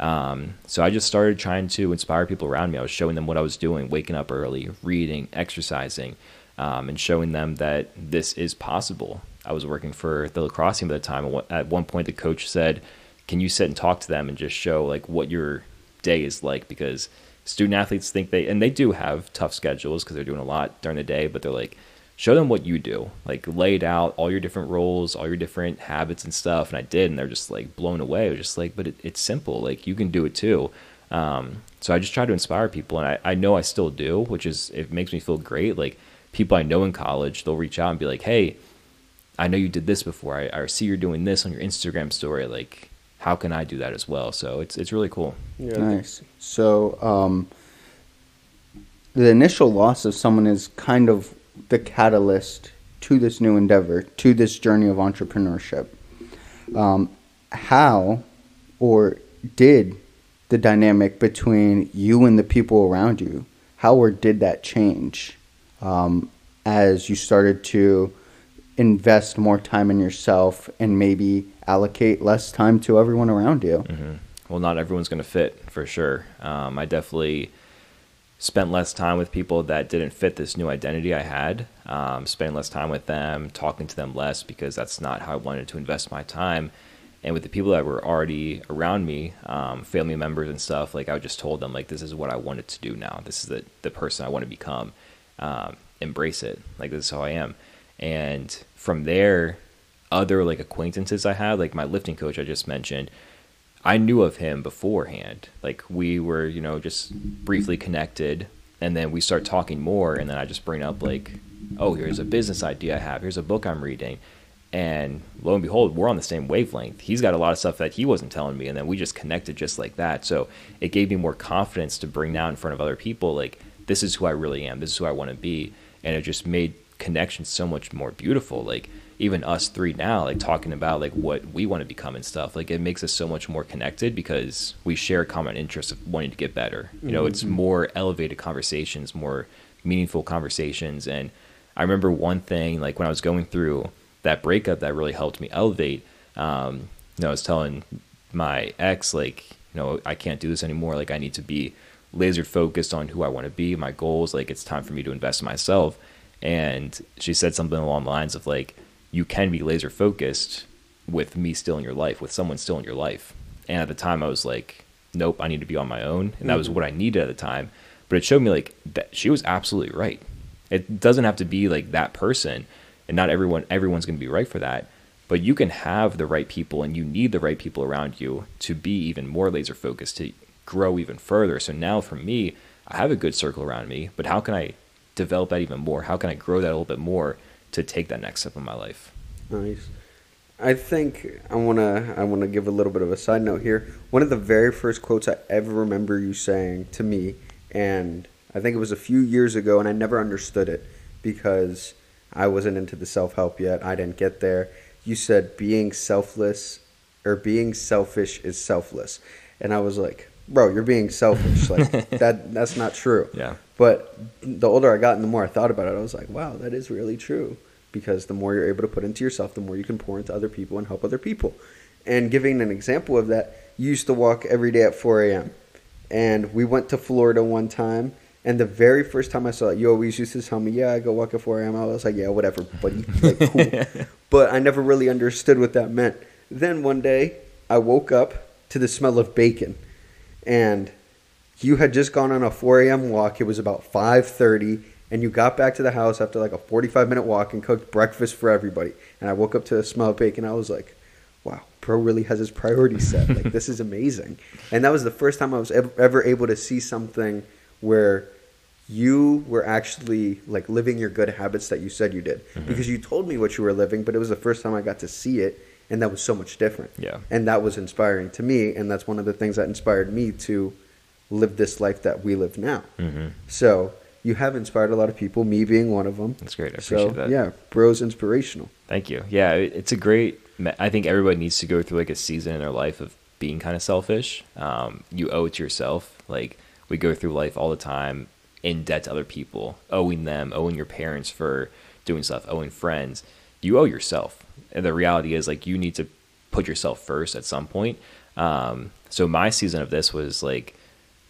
Um, 0.00 0.54
so 0.66 0.82
I 0.82 0.88
just 0.88 1.06
started 1.06 1.38
trying 1.38 1.68
to 1.68 1.92
inspire 1.92 2.26
people 2.26 2.48
around 2.48 2.72
me. 2.72 2.78
I 2.78 2.82
was 2.82 2.90
showing 2.90 3.14
them 3.14 3.26
what 3.26 3.36
I 3.36 3.42
was 3.42 3.58
doing, 3.58 3.90
waking 3.90 4.16
up 4.16 4.32
early, 4.32 4.70
reading, 4.82 5.28
exercising, 5.32 6.16
um, 6.56 6.88
and 6.88 6.98
showing 6.98 7.32
them 7.32 7.56
that 7.56 7.90
this 7.94 8.32
is 8.32 8.54
possible. 8.54 9.20
I 9.44 9.52
was 9.52 9.66
working 9.66 9.92
for 9.92 10.30
the 10.32 10.40
lacrosse 10.40 10.78
team 10.78 10.90
at 10.90 10.94
the 10.94 11.06
time. 11.06 11.42
At 11.50 11.66
one 11.66 11.84
point, 11.84 12.06
the 12.06 12.12
coach 12.12 12.48
said, 12.48 12.80
"Can 13.28 13.40
you 13.40 13.50
sit 13.50 13.66
and 13.66 13.76
talk 13.76 14.00
to 14.00 14.08
them 14.08 14.28
and 14.28 14.38
just 14.38 14.56
show 14.56 14.84
like 14.86 15.06
what 15.08 15.30
your 15.30 15.64
day 16.02 16.24
is 16.24 16.42
like?" 16.42 16.66
Because 16.66 17.10
student 17.44 17.74
athletes 17.74 18.10
think 18.10 18.30
they 18.30 18.46
and 18.46 18.62
they 18.62 18.70
do 18.70 18.92
have 18.92 19.30
tough 19.34 19.52
schedules 19.52 20.02
because 20.02 20.14
they're 20.14 20.24
doing 20.24 20.40
a 20.40 20.44
lot 20.44 20.80
during 20.80 20.96
the 20.96 21.04
day, 21.04 21.26
but 21.26 21.42
they're 21.42 21.52
like, 21.52 21.76
show 22.20 22.34
them 22.34 22.50
what 22.50 22.66
you 22.66 22.78
do. 22.78 23.10
Like 23.24 23.46
lay 23.46 23.76
it 23.76 23.82
out, 23.82 24.12
all 24.18 24.30
your 24.30 24.40
different 24.40 24.68
roles, 24.68 25.16
all 25.16 25.26
your 25.26 25.38
different 25.38 25.78
habits 25.80 26.22
and 26.22 26.34
stuff. 26.34 26.68
And 26.68 26.76
I 26.76 26.82
did, 26.82 27.08
and 27.08 27.18
they're 27.18 27.26
just 27.26 27.50
like 27.50 27.74
blown 27.76 27.98
away. 27.98 28.26
It 28.26 28.30
was 28.30 28.40
just 28.40 28.58
like, 28.58 28.76
but 28.76 28.86
it, 28.88 28.94
it's 29.02 29.18
simple. 29.18 29.62
Like 29.62 29.86
you 29.86 29.94
can 29.94 30.10
do 30.10 30.26
it 30.26 30.34
too. 30.34 30.70
Um, 31.10 31.62
so 31.80 31.94
I 31.94 31.98
just 31.98 32.12
try 32.12 32.26
to 32.26 32.32
inspire 32.34 32.68
people, 32.68 32.98
and 32.98 33.08
I, 33.08 33.30
I 33.30 33.34
know 33.34 33.56
I 33.56 33.62
still 33.62 33.88
do, 33.88 34.20
which 34.20 34.44
is 34.44 34.68
it 34.74 34.92
makes 34.92 35.14
me 35.14 35.18
feel 35.18 35.38
great. 35.38 35.78
Like 35.78 35.98
people 36.32 36.58
I 36.58 36.62
know 36.62 36.84
in 36.84 36.92
college, 36.92 37.44
they'll 37.44 37.56
reach 37.56 37.78
out 37.78 37.88
and 37.88 37.98
be 37.98 38.04
like, 38.04 38.20
hey, 38.20 38.56
I 39.38 39.48
know 39.48 39.56
you 39.56 39.70
did 39.70 39.86
this 39.86 40.02
before. 40.02 40.36
I, 40.36 40.50
I 40.52 40.66
see 40.66 40.84
you're 40.84 40.98
doing 40.98 41.24
this 41.24 41.46
on 41.46 41.52
your 41.52 41.62
Instagram 41.62 42.12
story. 42.12 42.46
Like, 42.46 42.90
how 43.20 43.34
can 43.34 43.50
I 43.50 43.64
do 43.64 43.78
that 43.78 43.94
as 43.94 44.06
well? 44.06 44.30
So 44.30 44.60
it's 44.60 44.76
it's 44.76 44.92
really 44.92 45.08
cool. 45.08 45.36
Yeah. 45.58 45.78
Nice. 45.78 46.20
So, 46.38 47.00
um, 47.00 47.48
the 49.14 49.30
initial 49.30 49.72
loss 49.72 50.04
of 50.04 50.14
someone 50.14 50.46
is 50.46 50.68
kind 50.76 51.08
of 51.08 51.34
the 51.68 51.78
catalyst 51.78 52.72
to 53.02 53.18
this 53.18 53.40
new 53.40 53.56
endeavor, 53.56 54.02
to 54.02 54.34
this 54.34 54.58
journey 54.58 54.88
of 54.88 54.96
entrepreneurship. 54.96 55.88
Um, 56.74 57.10
how 57.52 58.22
or 58.78 59.18
did 59.56 59.96
the 60.50 60.58
dynamic 60.58 61.18
between 61.18 61.88
you 61.94 62.24
and 62.24 62.38
the 62.38 62.42
people 62.44 62.84
around 62.84 63.20
you, 63.20 63.46
how 63.76 63.94
or 63.94 64.10
did 64.10 64.40
that 64.40 64.62
change 64.62 65.36
um, 65.80 66.30
as 66.66 67.08
you 67.08 67.16
started 67.16 67.64
to 67.64 68.12
invest 68.76 69.38
more 69.38 69.58
time 69.58 69.90
in 69.90 69.98
yourself 69.98 70.68
and 70.78 70.98
maybe 70.98 71.46
allocate 71.66 72.20
less 72.20 72.50
time 72.52 72.80
to 72.80 72.98
everyone 72.98 73.30
around 73.30 73.64
you? 73.64 73.78
hmm 73.78 74.14
Well, 74.48 74.60
not 74.60 74.76
everyone's 74.76 75.08
going 75.08 75.22
to 75.22 75.28
fit 75.28 75.70
for 75.70 75.86
sure. 75.86 76.26
Um, 76.40 76.78
I 76.78 76.84
definitely 76.84 77.50
spent 78.40 78.72
less 78.72 78.94
time 78.94 79.18
with 79.18 79.30
people 79.30 79.62
that 79.62 79.90
didn't 79.90 80.14
fit 80.14 80.36
this 80.36 80.56
new 80.56 80.70
identity 80.70 81.14
I 81.14 81.20
had. 81.20 81.66
Um, 81.84 82.26
spending 82.26 82.56
less 82.56 82.70
time 82.70 82.88
with 82.88 83.04
them, 83.04 83.50
talking 83.50 83.86
to 83.86 83.94
them 83.94 84.14
less 84.14 84.42
because 84.42 84.74
that's 84.74 85.00
not 85.00 85.20
how 85.20 85.34
I 85.34 85.36
wanted 85.36 85.68
to 85.68 85.78
invest 85.78 86.10
my 86.10 86.22
time. 86.22 86.72
And 87.22 87.34
with 87.34 87.42
the 87.42 87.50
people 87.50 87.72
that 87.72 87.84
were 87.84 88.02
already 88.02 88.62
around 88.70 89.04
me, 89.04 89.34
um, 89.44 89.84
family 89.84 90.16
members 90.16 90.48
and 90.48 90.58
stuff, 90.58 90.94
like 90.94 91.10
I 91.10 91.18
just 91.18 91.38
told 91.38 91.60
them, 91.60 91.74
like 91.74 91.88
this 91.88 92.00
is 92.00 92.14
what 92.14 92.32
I 92.32 92.36
wanted 92.36 92.66
to 92.68 92.80
do 92.80 92.96
now. 92.96 93.20
This 93.24 93.44
is 93.44 93.50
the 93.50 93.64
the 93.82 93.90
person 93.90 94.24
I 94.24 94.30
want 94.30 94.42
to 94.42 94.48
become. 94.48 94.94
Um, 95.38 95.76
embrace 96.00 96.42
it. 96.42 96.58
Like 96.78 96.90
this 96.90 97.04
is 97.04 97.10
how 97.10 97.22
I 97.22 97.30
am. 97.30 97.54
And 97.98 98.50
from 98.74 99.04
there, 99.04 99.58
other 100.10 100.44
like 100.44 100.58
acquaintances 100.58 101.26
I 101.26 101.34
had, 101.34 101.58
like 101.58 101.74
my 101.74 101.84
lifting 101.84 102.16
coach 102.16 102.38
I 102.38 102.44
just 102.44 102.66
mentioned, 102.66 103.10
I 103.84 103.96
knew 103.96 104.22
of 104.22 104.36
him 104.36 104.62
beforehand. 104.62 105.48
Like 105.62 105.82
we 105.88 106.20
were, 106.20 106.46
you 106.46 106.60
know, 106.60 106.78
just 106.78 107.14
briefly 107.44 107.76
connected, 107.76 108.46
and 108.80 108.96
then 108.96 109.10
we 109.10 109.20
start 109.20 109.44
talking 109.44 109.80
more, 109.80 110.14
and 110.14 110.28
then 110.28 110.38
I 110.38 110.44
just 110.44 110.64
bring 110.64 110.82
up 110.82 111.02
like, 111.02 111.32
oh, 111.78 111.94
here's 111.94 112.18
a 112.18 112.24
business 112.24 112.62
idea 112.62 112.96
I 112.96 112.98
have. 112.98 113.22
Here's 113.22 113.38
a 113.38 113.42
book 113.42 113.66
I'm 113.66 113.82
reading, 113.82 114.18
and 114.72 115.22
lo 115.42 115.54
and 115.54 115.62
behold, 115.62 115.96
we're 115.96 116.08
on 116.08 116.16
the 116.16 116.22
same 116.22 116.46
wavelength. 116.46 117.00
He's 117.00 117.22
got 117.22 117.34
a 117.34 117.38
lot 117.38 117.52
of 117.52 117.58
stuff 117.58 117.78
that 117.78 117.94
he 117.94 118.04
wasn't 118.04 118.32
telling 118.32 118.58
me, 118.58 118.68
and 118.68 118.76
then 118.76 118.86
we 118.86 118.96
just 118.96 119.14
connected 119.14 119.56
just 119.56 119.78
like 119.78 119.96
that. 119.96 120.24
So 120.24 120.48
it 120.80 120.92
gave 120.92 121.10
me 121.10 121.16
more 121.16 121.34
confidence 121.34 121.96
to 121.98 122.06
bring 122.06 122.34
that 122.34 122.48
in 122.50 122.56
front 122.56 122.74
of 122.74 122.80
other 122.80 122.96
people. 122.96 123.34
Like 123.34 123.58
this 123.86 124.02
is 124.02 124.16
who 124.16 124.26
I 124.26 124.30
really 124.30 124.66
am. 124.66 124.80
This 124.80 124.90
is 124.90 124.96
who 124.98 125.06
I 125.06 125.12
want 125.12 125.30
to 125.30 125.36
be, 125.36 125.72
and 126.04 126.14
it 126.14 126.22
just 126.22 126.46
made 126.46 126.74
connections 126.98 127.48
so 127.48 127.66
much 127.66 127.92
more 127.92 128.10
beautiful. 128.10 128.62
Like 128.62 128.90
even 129.20 129.44
us 129.44 129.68
three 129.68 129.92
now, 129.92 130.24
like 130.24 130.38
talking 130.38 130.72
about 130.72 130.98
like 130.98 131.12
what 131.12 131.44
we 131.52 131.66
want 131.66 131.82
to 131.82 131.84
become 131.84 132.16
and 132.16 132.24
stuff. 132.24 132.56
Like 132.56 132.70
it 132.70 132.80
makes 132.80 133.04
us 133.04 133.12
so 133.12 133.28
much 133.28 133.50
more 133.50 133.62
connected 133.62 134.14
because 134.14 134.74
we 134.82 134.96
share 134.96 135.26
common 135.26 135.58
interest 135.58 135.92
of 135.92 136.08
wanting 136.08 136.30
to 136.30 136.38
get 136.38 136.54
better. 136.54 136.90
You 137.02 137.12
know, 137.12 137.26
it's 137.26 137.44
more 137.44 137.90
elevated 137.94 138.38
conversations, 138.38 139.14
more 139.14 139.46
meaningful 139.84 140.22
conversations. 140.22 141.06
And 141.06 141.30
I 141.76 141.82
remember 141.82 142.10
one 142.10 142.40
thing 142.40 142.80
like 142.80 142.98
when 142.98 143.04
I 143.04 143.10
was 143.10 143.20
going 143.20 143.44
through 143.44 143.90
that 144.22 144.42
breakup 144.42 144.80
that 144.80 144.94
really 144.94 145.12
helped 145.12 145.38
me 145.38 145.48
elevate. 145.50 146.02
Um, 146.34 146.88
you 147.18 147.22
know, 147.22 147.28
I 147.28 147.32
was 147.32 147.42
telling 147.42 147.84
my 148.32 148.72
ex 148.78 149.12
like, 149.12 149.50
you 149.74 149.80
know, 149.80 150.00
I 150.06 150.14
can't 150.14 150.40
do 150.40 150.48
this 150.48 150.64
anymore. 150.64 150.94
Like 150.96 151.10
I 151.10 151.18
need 151.18 151.34
to 151.34 151.42
be 151.42 151.74
laser 152.14 152.42
focused 152.42 152.94
on 152.94 153.08
who 153.08 153.22
I 153.22 153.28
want 153.28 153.44
to 153.44 153.50
be, 153.50 153.76
my 153.76 153.92
goals. 153.92 154.32
Like 154.32 154.50
it's 154.50 154.64
time 154.64 154.82
for 154.82 154.94
me 154.94 155.02
to 155.02 155.12
invest 155.12 155.42
in 155.42 155.44
myself. 155.44 155.98
And 156.40 156.98
she 157.18 157.34
said 157.34 157.54
something 157.54 157.78
along 157.78 158.04
the 158.04 158.10
lines 158.10 158.34
of 158.34 158.46
like, 158.46 158.74
you 159.10 159.24
can 159.24 159.50
be 159.50 159.60
laser 159.60 159.90
focused 159.90 160.64
with 161.08 161.36
me 161.36 161.54
still 161.54 161.78
in 161.78 161.84
your 161.84 161.94
life, 161.94 162.20
with 162.20 162.32
someone 162.32 162.58
still 162.58 162.78
in 162.78 162.84
your 162.84 162.94
life. 162.94 163.34
And 163.68 163.82
at 163.82 163.88
the 163.88 163.94
time, 163.94 164.22
I 164.22 164.28
was 164.28 164.44
like, 164.44 164.84
nope, 165.14 165.40
I 165.40 165.48
need 165.48 165.60
to 165.60 165.66
be 165.66 165.76
on 165.76 165.88
my 165.88 166.02
own. 166.02 166.34
And 166.38 166.48
that 166.48 166.56
was 166.56 166.68
mm-hmm. 166.68 166.76
what 166.76 166.84
I 166.84 166.90
needed 166.90 167.22
at 167.22 167.28
the 167.28 167.34
time. 167.34 167.70
But 168.08 168.16
it 168.16 168.24
showed 168.24 168.42
me 168.42 168.50
like 168.50 168.74
that 168.86 169.14
she 169.14 169.30
was 169.30 169.42
absolutely 169.44 169.96
right. 169.96 170.20
It 170.70 171.00
doesn't 171.00 171.24
have 171.24 171.36
to 171.36 171.44
be 171.44 171.68
like 171.68 171.90
that 171.90 172.12
person, 172.12 172.66
and 173.08 173.16
not 173.16 173.30
everyone 173.30 173.66
everyone's 173.70 174.06
going 174.06 174.18
to 174.18 174.24
be 174.24 174.28
right 174.28 174.48
for 174.48 174.58
that. 174.60 174.86
But 175.28 175.42
you 175.42 175.54
can 175.54 175.70
have 175.70 176.16
the 176.16 176.26
right 176.26 176.48
people, 176.48 176.82
and 176.82 176.96
you 176.96 177.04
need 177.04 177.32
the 177.32 177.40
right 177.40 177.58
people 177.58 177.84
around 177.84 178.20
you 178.20 178.46
to 178.60 178.74
be 178.74 178.92
even 178.92 179.28
more 179.28 179.50
laser 179.50 179.74
focused 179.74 180.16
to 180.18 180.32
grow 180.66 180.98
even 180.98 181.18
further. 181.18 181.58
So 181.60 181.72
now 181.72 182.00
for 182.00 182.16
me, 182.16 182.54
I 182.86 182.96
have 182.96 183.10
a 183.10 183.16
good 183.16 183.34
circle 183.34 183.62
around 183.62 183.88
me, 183.88 184.10
but 184.16 184.26
how 184.26 184.40
can 184.40 184.54
I 184.54 184.74
develop 185.14 185.50
that 185.50 185.60
even 185.60 185.80
more? 185.80 186.02
How 186.02 186.16
can 186.16 186.30
I 186.30 186.34
grow 186.34 186.60
that 186.60 186.68
a 186.68 186.74
little 186.74 186.84
bit 186.84 186.98
more 186.98 187.36
to 187.72 187.82
take 187.82 188.08
that 188.08 188.20
next 188.20 188.40
step 188.42 188.56
in 188.56 188.62
my 188.62 188.74
life? 188.74 189.12
Nice. 189.50 189.88
I 190.62 190.74
think 190.74 191.40
I 191.48 191.54
wanna 191.54 192.14
I 192.16 192.24
wanna 192.24 192.46
give 192.46 192.68
a 192.68 192.70
little 192.70 192.92
bit 192.92 193.02
of 193.02 193.10
a 193.10 193.16
side 193.16 193.42
note 193.42 193.62
here. 193.62 193.88
One 194.10 194.22
of 194.22 194.28
the 194.30 194.36
very 194.36 194.70
first 194.72 195.00
quotes 195.00 195.26
I 195.26 195.36
ever 195.48 195.72
remember 195.72 196.18
you 196.18 196.34
saying 196.34 196.88
to 196.92 197.02
me, 197.02 197.36
and 197.70 198.28
I 198.54 198.60
think 198.60 198.74
it 198.74 198.78
was 198.78 198.92
a 198.92 198.96
few 198.96 199.20
years 199.20 199.54
ago, 199.54 199.78
and 199.78 199.88
I 199.88 199.92
never 199.92 200.20
understood 200.20 200.68
it 200.68 200.84
because 201.22 201.94
I 202.32 202.46
wasn't 202.46 202.76
into 202.76 202.96
the 202.96 203.06
self 203.06 203.34
help 203.34 203.58
yet. 203.58 203.84
I 203.84 203.94
didn't 203.94 204.16
get 204.16 204.40
there. 204.40 204.68
You 205.04 205.14
said 205.14 205.56
being 205.56 205.92
selfless 205.92 206.80
or 207.24 207.36
being 207.36 207.72
selfish 207.74 208.40
is 208.40 208.60
selfless, 208.60 209.20
and 209.60 209.72
I 209.72 209.80
was 209.80 209.98
like, 209.98 210.29
bro, 210.50 210.68
you're 210.68 210.82
being 210.82 211.08
selfish. 211.08 211.70
Like 211.70 211.90
that 212.10 212.52
that's 212.52 212.76
not 212.76 212.94
true. 212.94 213.28
Yeah. 213.32 213.54
But 213.78 214.18
the 214.42 214.68
older 214.68 214.92
I 214.92 214.98
got 214.98 215.14
and 215.14 215.24
the 215.24 215.28
more 215.28 215.44
I 215.44 215.46
thought 215.46 215.70
about 215.70 215.86
it, 215.86 215.96
I 215.96 216.00
was 216.00 216.12
like, 216.12 216.28
wow, 216.28 216.56
that 216.56 216.74
is 216.74 216.90
really 216.90 217.16
true. 217.16 217.56
Because 217.92 218.26
the 218.26 218.34
more 218.34 218.54
you're 218.54 218.68
able 218.68 218.82
to 218.82 218.88
put 218.88 219.04
into 219.04 219.24
yourself, 219.24 219.54
the 219.54 219.60
more 219.60 219.76
you 219.76 219.84
can 219.84 219.98
pour 219.98 220.18
into 220.18 220.34
other 220.34 220.48
people 220.48 220.76
and 220.78 220.86
help 220.86 221.02
other 221.02 221.18
people. 221.18 221.54
And 222.06 222.30
giving 222.30 222.60
an 222.60 222.70
example 222.70 223.16
of 223.16 223.28
that, 223.28 223.72
you 223.78 223.88
used 223.88 224.06
to 224.06 224.14
walk 224.14 224.44
every 224.44 224.70
day 224.70 224.82
at 224.82 224.94
4 224.94 225.24
a.m. 225.24 225.50
And 226.10 226.52
we 226.54 226.64
went 226.64 226.88
to 226.90 226.98
Florida 226.98 227.42
one 227.42 227.68
time. 227.68 228.14
And 228.44 228.60
the 228.60 228.66
very 228.66 229.02
first 229.02 229.30
time 229.30 229.46
I 229.46 229.50
saw 229.50 229.68
it, 229.68 229.78
you 229.78 229.90
always 229.90 230.18
used 230.18 230.32
to 230.32 230.42
tell 230.42 230.60
me, 230.60 230.70
yeah, 230.70 230.92
I 230.92 231.00
go 231.00 231.12
walk 231.12 231.34
at 231.34 231.40
4 231.40 231.62
a.m. 231.62 231.76
I 231.76 231.84
was 231.84 232.04
like, 232.04 232.16
yeah, 232.16 232.28
whatever, 232.28 232.62
buddy. 232.62 233.04
Like, 233.22 233.38
cool. 233.50 234.06
but 234.30 234.52
I 234.52 234.60
never 234.60 234.82
really 234.82 235.08
understood 235.08 235.58
what 235.58 235.72
that 235.72 235.90
meant. 235.90 236.16
Then 236.50 236.82
one 236.82 237.00
day, 237.00 237.38
I 237.68 237.78
woke 237.78 238.12
up 238.12 238.34
to 238.70 238.78
the 238.78 238.88
smell 238.88 239.18
of 239.18 239.34
bacon. 239.34 239.76
And 240.46 240.90
you 241.60 241.76
had 241.76 241.92
just 241.92 242.12
gone 242.12 242.32
on 242.32 242.42
a 242.42 242.50
4 242.50 242.82
a.m. 242.82 243.10
walk. 243.10 243.40
It 243.40 243.44
was 243.44 243.58
about 243.58 243.90
5:30, 243.92 244.82
and 245.10 245.22
you 245.22 245.30
got 245.30 245.56
back 245.56 245.74
to 245.76 245.82
the 245.82 245.90
house 245.92 246.20
after 246.20 246.38
like 246.38 246.52
a 246.52 246.58
45 246.58 247.08
minute 247.08 247.22
walk 247.22 247.52
and 247.52 247.62
cooked 247.62 247.90
breakfast 247.90 248.34
for 248.34 248.50
everybody. 248.50 248.92
And 249.20 249.28
I 249.28 249.34
woke 249.34 249.54
up 249.54 249.64
to 249.66 249.76
the 249.76 249.84
smell 249.84 250.10
of 250.10 250.16
bacon. 250.16 250.44
I 250.44 250.52
was 250.52 250.70
like, 250.70 250.96
"Wow, 251.44 251.62
bro 251.80 251.98
really 251.98 252.24
has 252.24 252.38
his 252.38 252.50
priorities 252.50 253.08
set. 253.08 253.28
Like 253.28 253.52
this 253.52 253.68
is 253.68 253.80
amazing." 253.80 254.38
And 254.72 254.84
that 254.84 254.90
was 254.90 255.04
the 255.04 255.10
first 255.10 255.38
time 255.38 255.52
I 255.52 255.58
was 255.58 255.70
ever, 255.70 255.90
ever 255.98 256.24
able 256.24 256.46
to 256.46 256.56
see 256.56 256.80
something 256.80 257.42
where 257.80 258.28
you 258.88 259.44
were 259.46 259.64
actually 259.64 260.40
like 260.48 260.68
living 260.68 260.98
your 260.98 261.10
good 261.10 261.28
habits 261.28 261.68
that 261.68 261.80
you 261.80 261.88
said 261.88 262.12
you 262.12 262.20
did 262.20 262.44
mm-hmm. 262.54 262.66
because 262.66 262.88
you 262.88 262.98
told 262.98 263.28
me 263.28 263.38
what 263.38 263.56
you 263.56 263.62
were 263.62 263.72
living 263.72 264.02
but 264.02 264.16
it 264.16 264.18
was 264.18 264.28
the 264.28 264.36
first 264.36 264.64
time 264.64 264.74
i 264.74 264.82
got 264.82 264.98
to 264.98 265.06
see 265.06 265.38
it 265.38 265.64
and 265.90 266.00
that 266.00 266.10
was 266.10 266.22
so 266.22 266.34
much 266.34 266.56
different 266.56 266.90
Yeah. 266.98 267.18
and 267.30 267.46
that 267.48 267.62
was 267.62 267.76
inspiring 267.76 268.30
to 268.30 268.42
me 268.42 268.74
and 268.74 268.90
that's 268.90 269.06
one 269.06 269.18
of 269.18 269.24
the 269.24 269.32
things 269.32 269.56
that 269.56 269.68
inspired 269.68 270.12
me 270.12 270.32
to 270.32 270.72
live 271.30 271.56
this 271.56 271.80
life 271.80 272.02
that 272.02 272.24
we 272.24 272.34
live 272.36 272.56
now 272.58 272.82
Mm-hmm. 272.98 273.28
so 273.48 273.92
you 274.22 274.34
have 274.34 274.54
inspired 274.54 274.90
a 274.90 274.96
lot 274.96 275.08
of 275.08 275.16
people 275.16 275.44
me 275.44 275.64
being 275.64 275.90
one 275.90 276.06
of 276.06 276.16
them 276.18 276.36
That's 276.40 276.54
great. 276.54 276.74
I 276.76 276.80
so 276.80 276.96
appreciate 277.08 277.16
that. 277.16 277.30
yeah 277.30 277.50
bro's 277.70 278.00
inspirational 278.02 278.68
Thank 278.88 279.08
you. 279.08 279.24
Yeah, 279.30 279.52
it's 279.54 279.92
a 279.92 279.96
great. 279.96 280.40
I 280.80 280.88
think 280.90 281.06
everybody 281.06 281.36
needs 281.36 281.58
to 281.58 281.66
go 281.66 281.80
through 281.80 281.98
like 281.98 282.10
a 282.10 282.16
season 282.16 282.54
in 282.54 282.58
their 282.60 282.72
life 282.72 283.00
of 283.00 283.14
being 283.38 283.60
kind 283.60 283.76
of 283.76 283.82
selfish. 283.82 284.42
Um, 284.56 285.04
you 285.12 285.30
owe 285.30 285.44
it 285.44 285.52
to 285.54 285.62
yourself. 285.62 286.20
Like 286.26 286.58
we 286.88 286.96
go 286.96 287.14
through 287.14 287.32
life 287.32 287.56
all 287.56 287.70
the 287.70 287.76
time 287.76 288.26
in 288.64 288.82
debt 288.82 289.04
to 289.04 289.12
other 289.12 289.22
people, 289.22 289.78
owing 289.90 290.24
them, 290.24 290.52
owing 290.56 290.74
your 290.74 290.86
parents 290.86 291.30
for 291.30 291.70
doing 292.04 292.24
stuff, 292.24 292.44
owing 292.48 292.70
friends. 292.70 293.22
You 293.60 293.78
owe 293.78 293.84
yourself, 293.84 294.44
and 294.72 294.84
the 294.84 294.94
reality 294.94 295.34
is 295.34 295.46
like 295.46 295.66
you 295.66 295.76
need 295.76 295.94
to 295.96 296.06
put 296.50 296.66
yourself 296.66 297.00
first 297.00 297.34
at 297.34 297.44
some 297.44 297.66
point. 297.66 297.98
Um, 298.36 298.92
so 299.08 299.26
my 299.28 299.50
season 299.50 299.82
of 299.82 299.90
this 299.90 300.12
was 300.12 300.42
like 300.42 300.74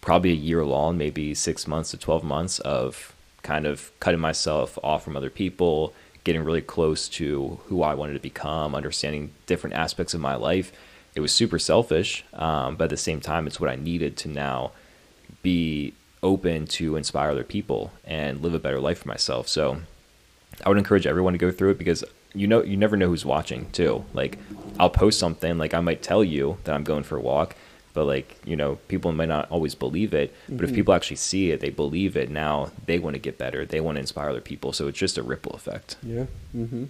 probably 0.01 0.31
a 0.31 0.35
year 0.35 0.65
long, 0.65 0.97
maybe 0.97 1.33
six 1.33 1.67
months 1.67 1.91
to 1.91 1.97
12 1.97 2.23
months 2.23 2.59
of 2.59 3.15
kind 3.43 3.65
of 3.65 3.91
cutting 3.99 4.19
myself 4.19 4.77
off 4.83 5.03
from 5.03 5.17
other 5.17 5.29
people, 5.29 5.93
getting 6.23 6.43
really 6.43 6.61
close 6.61 7.07
to 7.09 7.59
who 7.65 7.83
I 7.83 7.93
wanted 7.93 8.13
to 8.13 8.19
become, 8.19 8.75
understanding 8.75 9.31
different 9.45 9.75
aspects 9.75 10.13
of 10.13 10.21
my 10.21 10.35
life. 10.35 10.71
It 11.15 11.19
was 11.19 11.33
super 11.33 11.59
selfish, 11.59 12.23
um, 12.33 12.75
but 12.75 12.85
at 12.85 12.89
the 12.91 12.97
same 12.97 13.19
time, 13.19 13.47
it's 13.47 13.59
what 13.59 13.69
I 13.69 13.75
needed 13.75 14.15
to 14.17 14.29
now 14.29 14.71
be 15.43 15.93
open 16.23 16.67
to 16.67 16.95
inspire 16.95 17.31
other 17.31 17.43
people 17.43 17.91
and 18.05 18.41
live 18.41 18.53
a 18.53 18.59
better 18.59 18.79
life 18.79 18.99
for 18.99 19.07
myself. 19.07 19.47
So 19.47 19.81
I 20.63 20.69
would 20.69 20.77
encourage 20.77 21.07
everyone 21.07 21.33
to 21.33 21.39
go 21.39 21.51
through 21.51 21.71
it 21.71 21.77
because 21.77 22.03
you 22.33 22.47
know 22.47 22.63
you 22.63 22.77
never 22.77 22.97
know 22.97 23.07
who's 23.07 23.25
watching 23.25 23.69
too. 23.71 24.05
Like 24.13 24.37
I'll 24.79 24.89
post 24.89 25.19
something 25.19 25.57
like 25.57 25.73
I 25.73 25.79
might 25.79 26.01
tell 26.01 26.23
you 26.23 26.57
that 26.63 26.73
I'm 26.73 26.83
going 26.83 27.03
for 27.03 27.17
a 27.17 27.21
walk, 27.21 27.55
but 27.93 28.05
like 28.05 28.37
you 28.45 28.55
know 28.55 28.75
people 28.87 29.11
might 29.11 29.29
not 29.29 29.49
always 29.49 29.75
believe 29.75 30.13
it. 30.13 30.33
But 30.49 30.65
if 30.65 30.73
people 30.73 30.93
actually 30.93 31.17
see 31.17 31.51
it, 31.51 31.59
they 31.59 31.69
believe 31.69 32.15
it. 32.15 32.29
Now 32.29 32.71
they 32.85 32.99
want 32.99 33.15
to 33.15 33.19
get 33.19 33.37
better. 33.37 33.65
They 33.65 33.81
want 33.81 33.95
to 33.97 34.01
inspire 34.01 34.29
other 34.29 34.41
people. 34.41 34.73
So 34.73 34.87
it's 34.87 34.99
just 34.99 35.17
a 35.17 35.23
ripple 35.23 35.53
effect. 35.53 35.97
yeah 36.03 36.25
mm-hmm. 36.55 36.85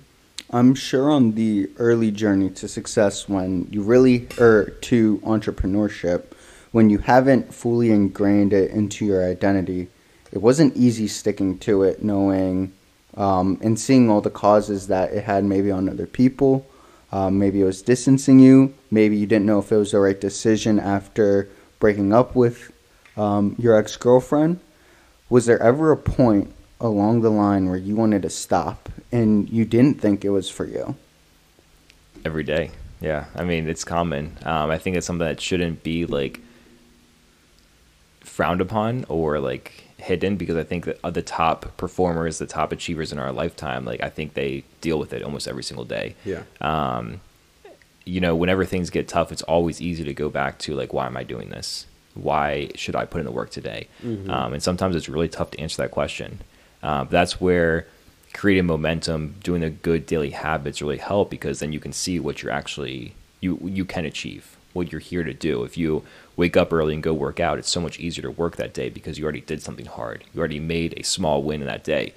I'm 0.53 0.75
sure 0.75 1.09
on 1.09 1.33
the 1.33 1.69
early 1.77 2.11
journey 2.11 2.49
to 2.49 2.67
success, 2.67 3.29
when 3.29 3.69
you 3.71 3.81
really, 3.83 4.27
or 4.37 4.71
to 4.81 5.19
entrepreneurship, 5.19 6.25
when 6.71 6.89
you 6.89 6.97
haven't 6.97 7.53
fully 7.53 7.89
ingrained 7.89 8.51
it 8.51 8.71
into 8.71 9.05
your 9.05 9.25
identity, 9.25 9.87
it 10.31 10.39
wasn't 10.39 10.75
easy 10.75 11.07
sticking 11.07 11.57
to 11.59 11.83
it, 11.83 12.03
knowing 12.03 12.73
um, 13.15 13.57
and 13.61 13.79
seeing 13.79 14.09
all 14.09 14.21
the 14.21 14.29
causes 14.29 14.87
that 14.87 15.13
it 15.13 15.23
had 15.23 15.43
maybe 15.43 15.71
on 15.71 15.89
other 15.89 16.07
people. 16.07 16.65
Um, 17.11 17.39
maybe 17.39 17.61
it 17.61 17.65
was 17.65 17.81
distancing 17.81 18.39
you. 18.39 18.73
Maybe 18.89 19.17
you 19.17 19.27
didn't 19.27 19.45
know 19.45 19.59
if 19.59 19.71
it 19.71 19.77
was 19.77 19.91
the 19.91 19.99
right 19.99 20.19
decision 20.19 20.79
after 20.79 21.49
breaking 21.79 22.13
up 22.13 22.35
with 22.35 22.71
um, 23.17 23.55
your 23.57 23.75
ex 23.75 23.97
girlfriend. 23.97 24.59
Was 25.29 25.45
there 25.45 25.61
ever 25.61 25.91
a 25.91 25.97
point 25.97 26.53
along 26.79 27.21
the 27.21 27.29
line 27.29 27.67
where 27.67 27.77
you 27.77 27.95
wanted 27.95 28.21
to 28.21 28.29
stop 28.29 28.89
and 29.11 29.49
you 29.49 29.65
didn't 29.65 29.99
think 30.01 30.23
it 30.23 30.29
was 30.29 30.49
for 30.49 30.65
you? 30.65 30.95
every 32.25 32.43
day. 32.43 32.71
Yeah, 32.99 33.25
I 33.35 33.43
mean 33.43 33.67
it's 33.67 33.83
common. 33.83 34.37
Um, 34.43 34.69
I 34.69 34.77
think 34.77 34.95
it's 34.95 35.07
something 35.07 35.27
that 35.27 35.41
shouldn't 35.41 35.83
be 35.83 36.05
like 36.05 36.39
frowned 38.21 38.61
upon 38.61 39.05
or 39.09 39.39
like 39.39 39.80
hidden 40.01 40.35
because 40.35 40.55
I 40.57 40.63
think 40.63 40.85
that 40.85 40.99
uh, 41.03 41.09
the 41.09 41.21
top 41.21 41.77
performers, 41.77 42.37
the 42.39 42.47
top 42.47 42.71
achievers 42.71 43.11
in 43.11 43.19
our 43.19 43.31
lifetime, 43.31 43.85
like 43.85 44.01
I 44.01 44.09
think 44.09 44.33
they 44.33 44.63
deal 44.81 44.99
with 44.99 45.13
it 45.13 45.23
almost 45.23 45.47
every 45.47 45.63
single 45.63 45.85
day. 45.85 46.15
yeah 46.25 46.43
Um, 46.59 47.21
you 48.03 48.19
know, 48.19 48.35
whenever 48.35 48.65
things 48.65 48.89
get 48.89 49.07
tough, 49.07 49.31
it's 49.31 49.43
always 49.43 49.79
easy 49.79 50.03
to 50.03 50.13
go 50.13 50.27
back 50.29 50.57
to 50.59 50.73
like, 50.73 50.91
why 50.91 51.05
am 51.05 51.15
I 51.15 51.23
doing 51.23 51.49
this? 51.49 51.85
Why 52.15 52.69
should 52.75 52.95
I 52.95 53.05
put 53.05 53.19
in 53.19 53.25
the 53.25 53.31
work 53.31 53.51
today? 53.51 53.87
Um, 54.29 54.53
and 54.53 54.63
sometimes 54.63 54.95
it's 54.95 55.07
really 55.07 55.29
tough 55.29 55.51
to 55.51 55.59
answer 55.59 55.83
that 55.83 55.91
question. 55.91 56.39
Uh, 56.81 57.03
that's 57.03 57.39
where 57.39 57.85
creating 58.33 58.65
momentum, 58.65 59.35
doing 59.43 59.61
the 59.61 59.69
good 59.69 60.05
daily 60.05 60.31
habits 60.31 60.81
really 60.81 60.97
help 60.97 61.29
because 61.29 61.59
then 61.59 61.71
you 61.73 61.79
can 61.79 61.93
see 61.93 62.19
what 62.19 62.41
you're 62.41 62.51
actually 62.51 63.13
you 63.39 63.59
you 63.63 63.85
can 63.85 64.05
achieve, 64.05 64.57
what 64.73 64.91
you're 64.91 64.99
here 64.99 65.23
to 65.23 65.33
do. 65.33 65.63
If 65.63 65.77
you 65.77 66.03
wake 66.35 66.57
up 66.57 66.71
early 66.71 66.93
and 66.93 67.03
go 67.03 67.13
work 67.13 67.39
out, 67.39 67.59
it's 67.59 67.69
so 67.69 67.81
much 67.81 67.99
easier 67.99 68.23
to 68.23 68.31
work 68.31 68.55
that 68.55 68.73
day 68.73 68.89
because 68.89 69.17
you 69.17 69.23
already 69.23 69.41
did 69.41 69.61
something 69.61 69.85
hard. 69.85 70.23
You 70.33 70.39
already 70.39 70.59
made 70.59 70.93
a 70.97 71.03
small 71.03 71.43
win 71.43 71.61
in 71.61 71.67
that 71.67 71.83
day. 71.83 72.13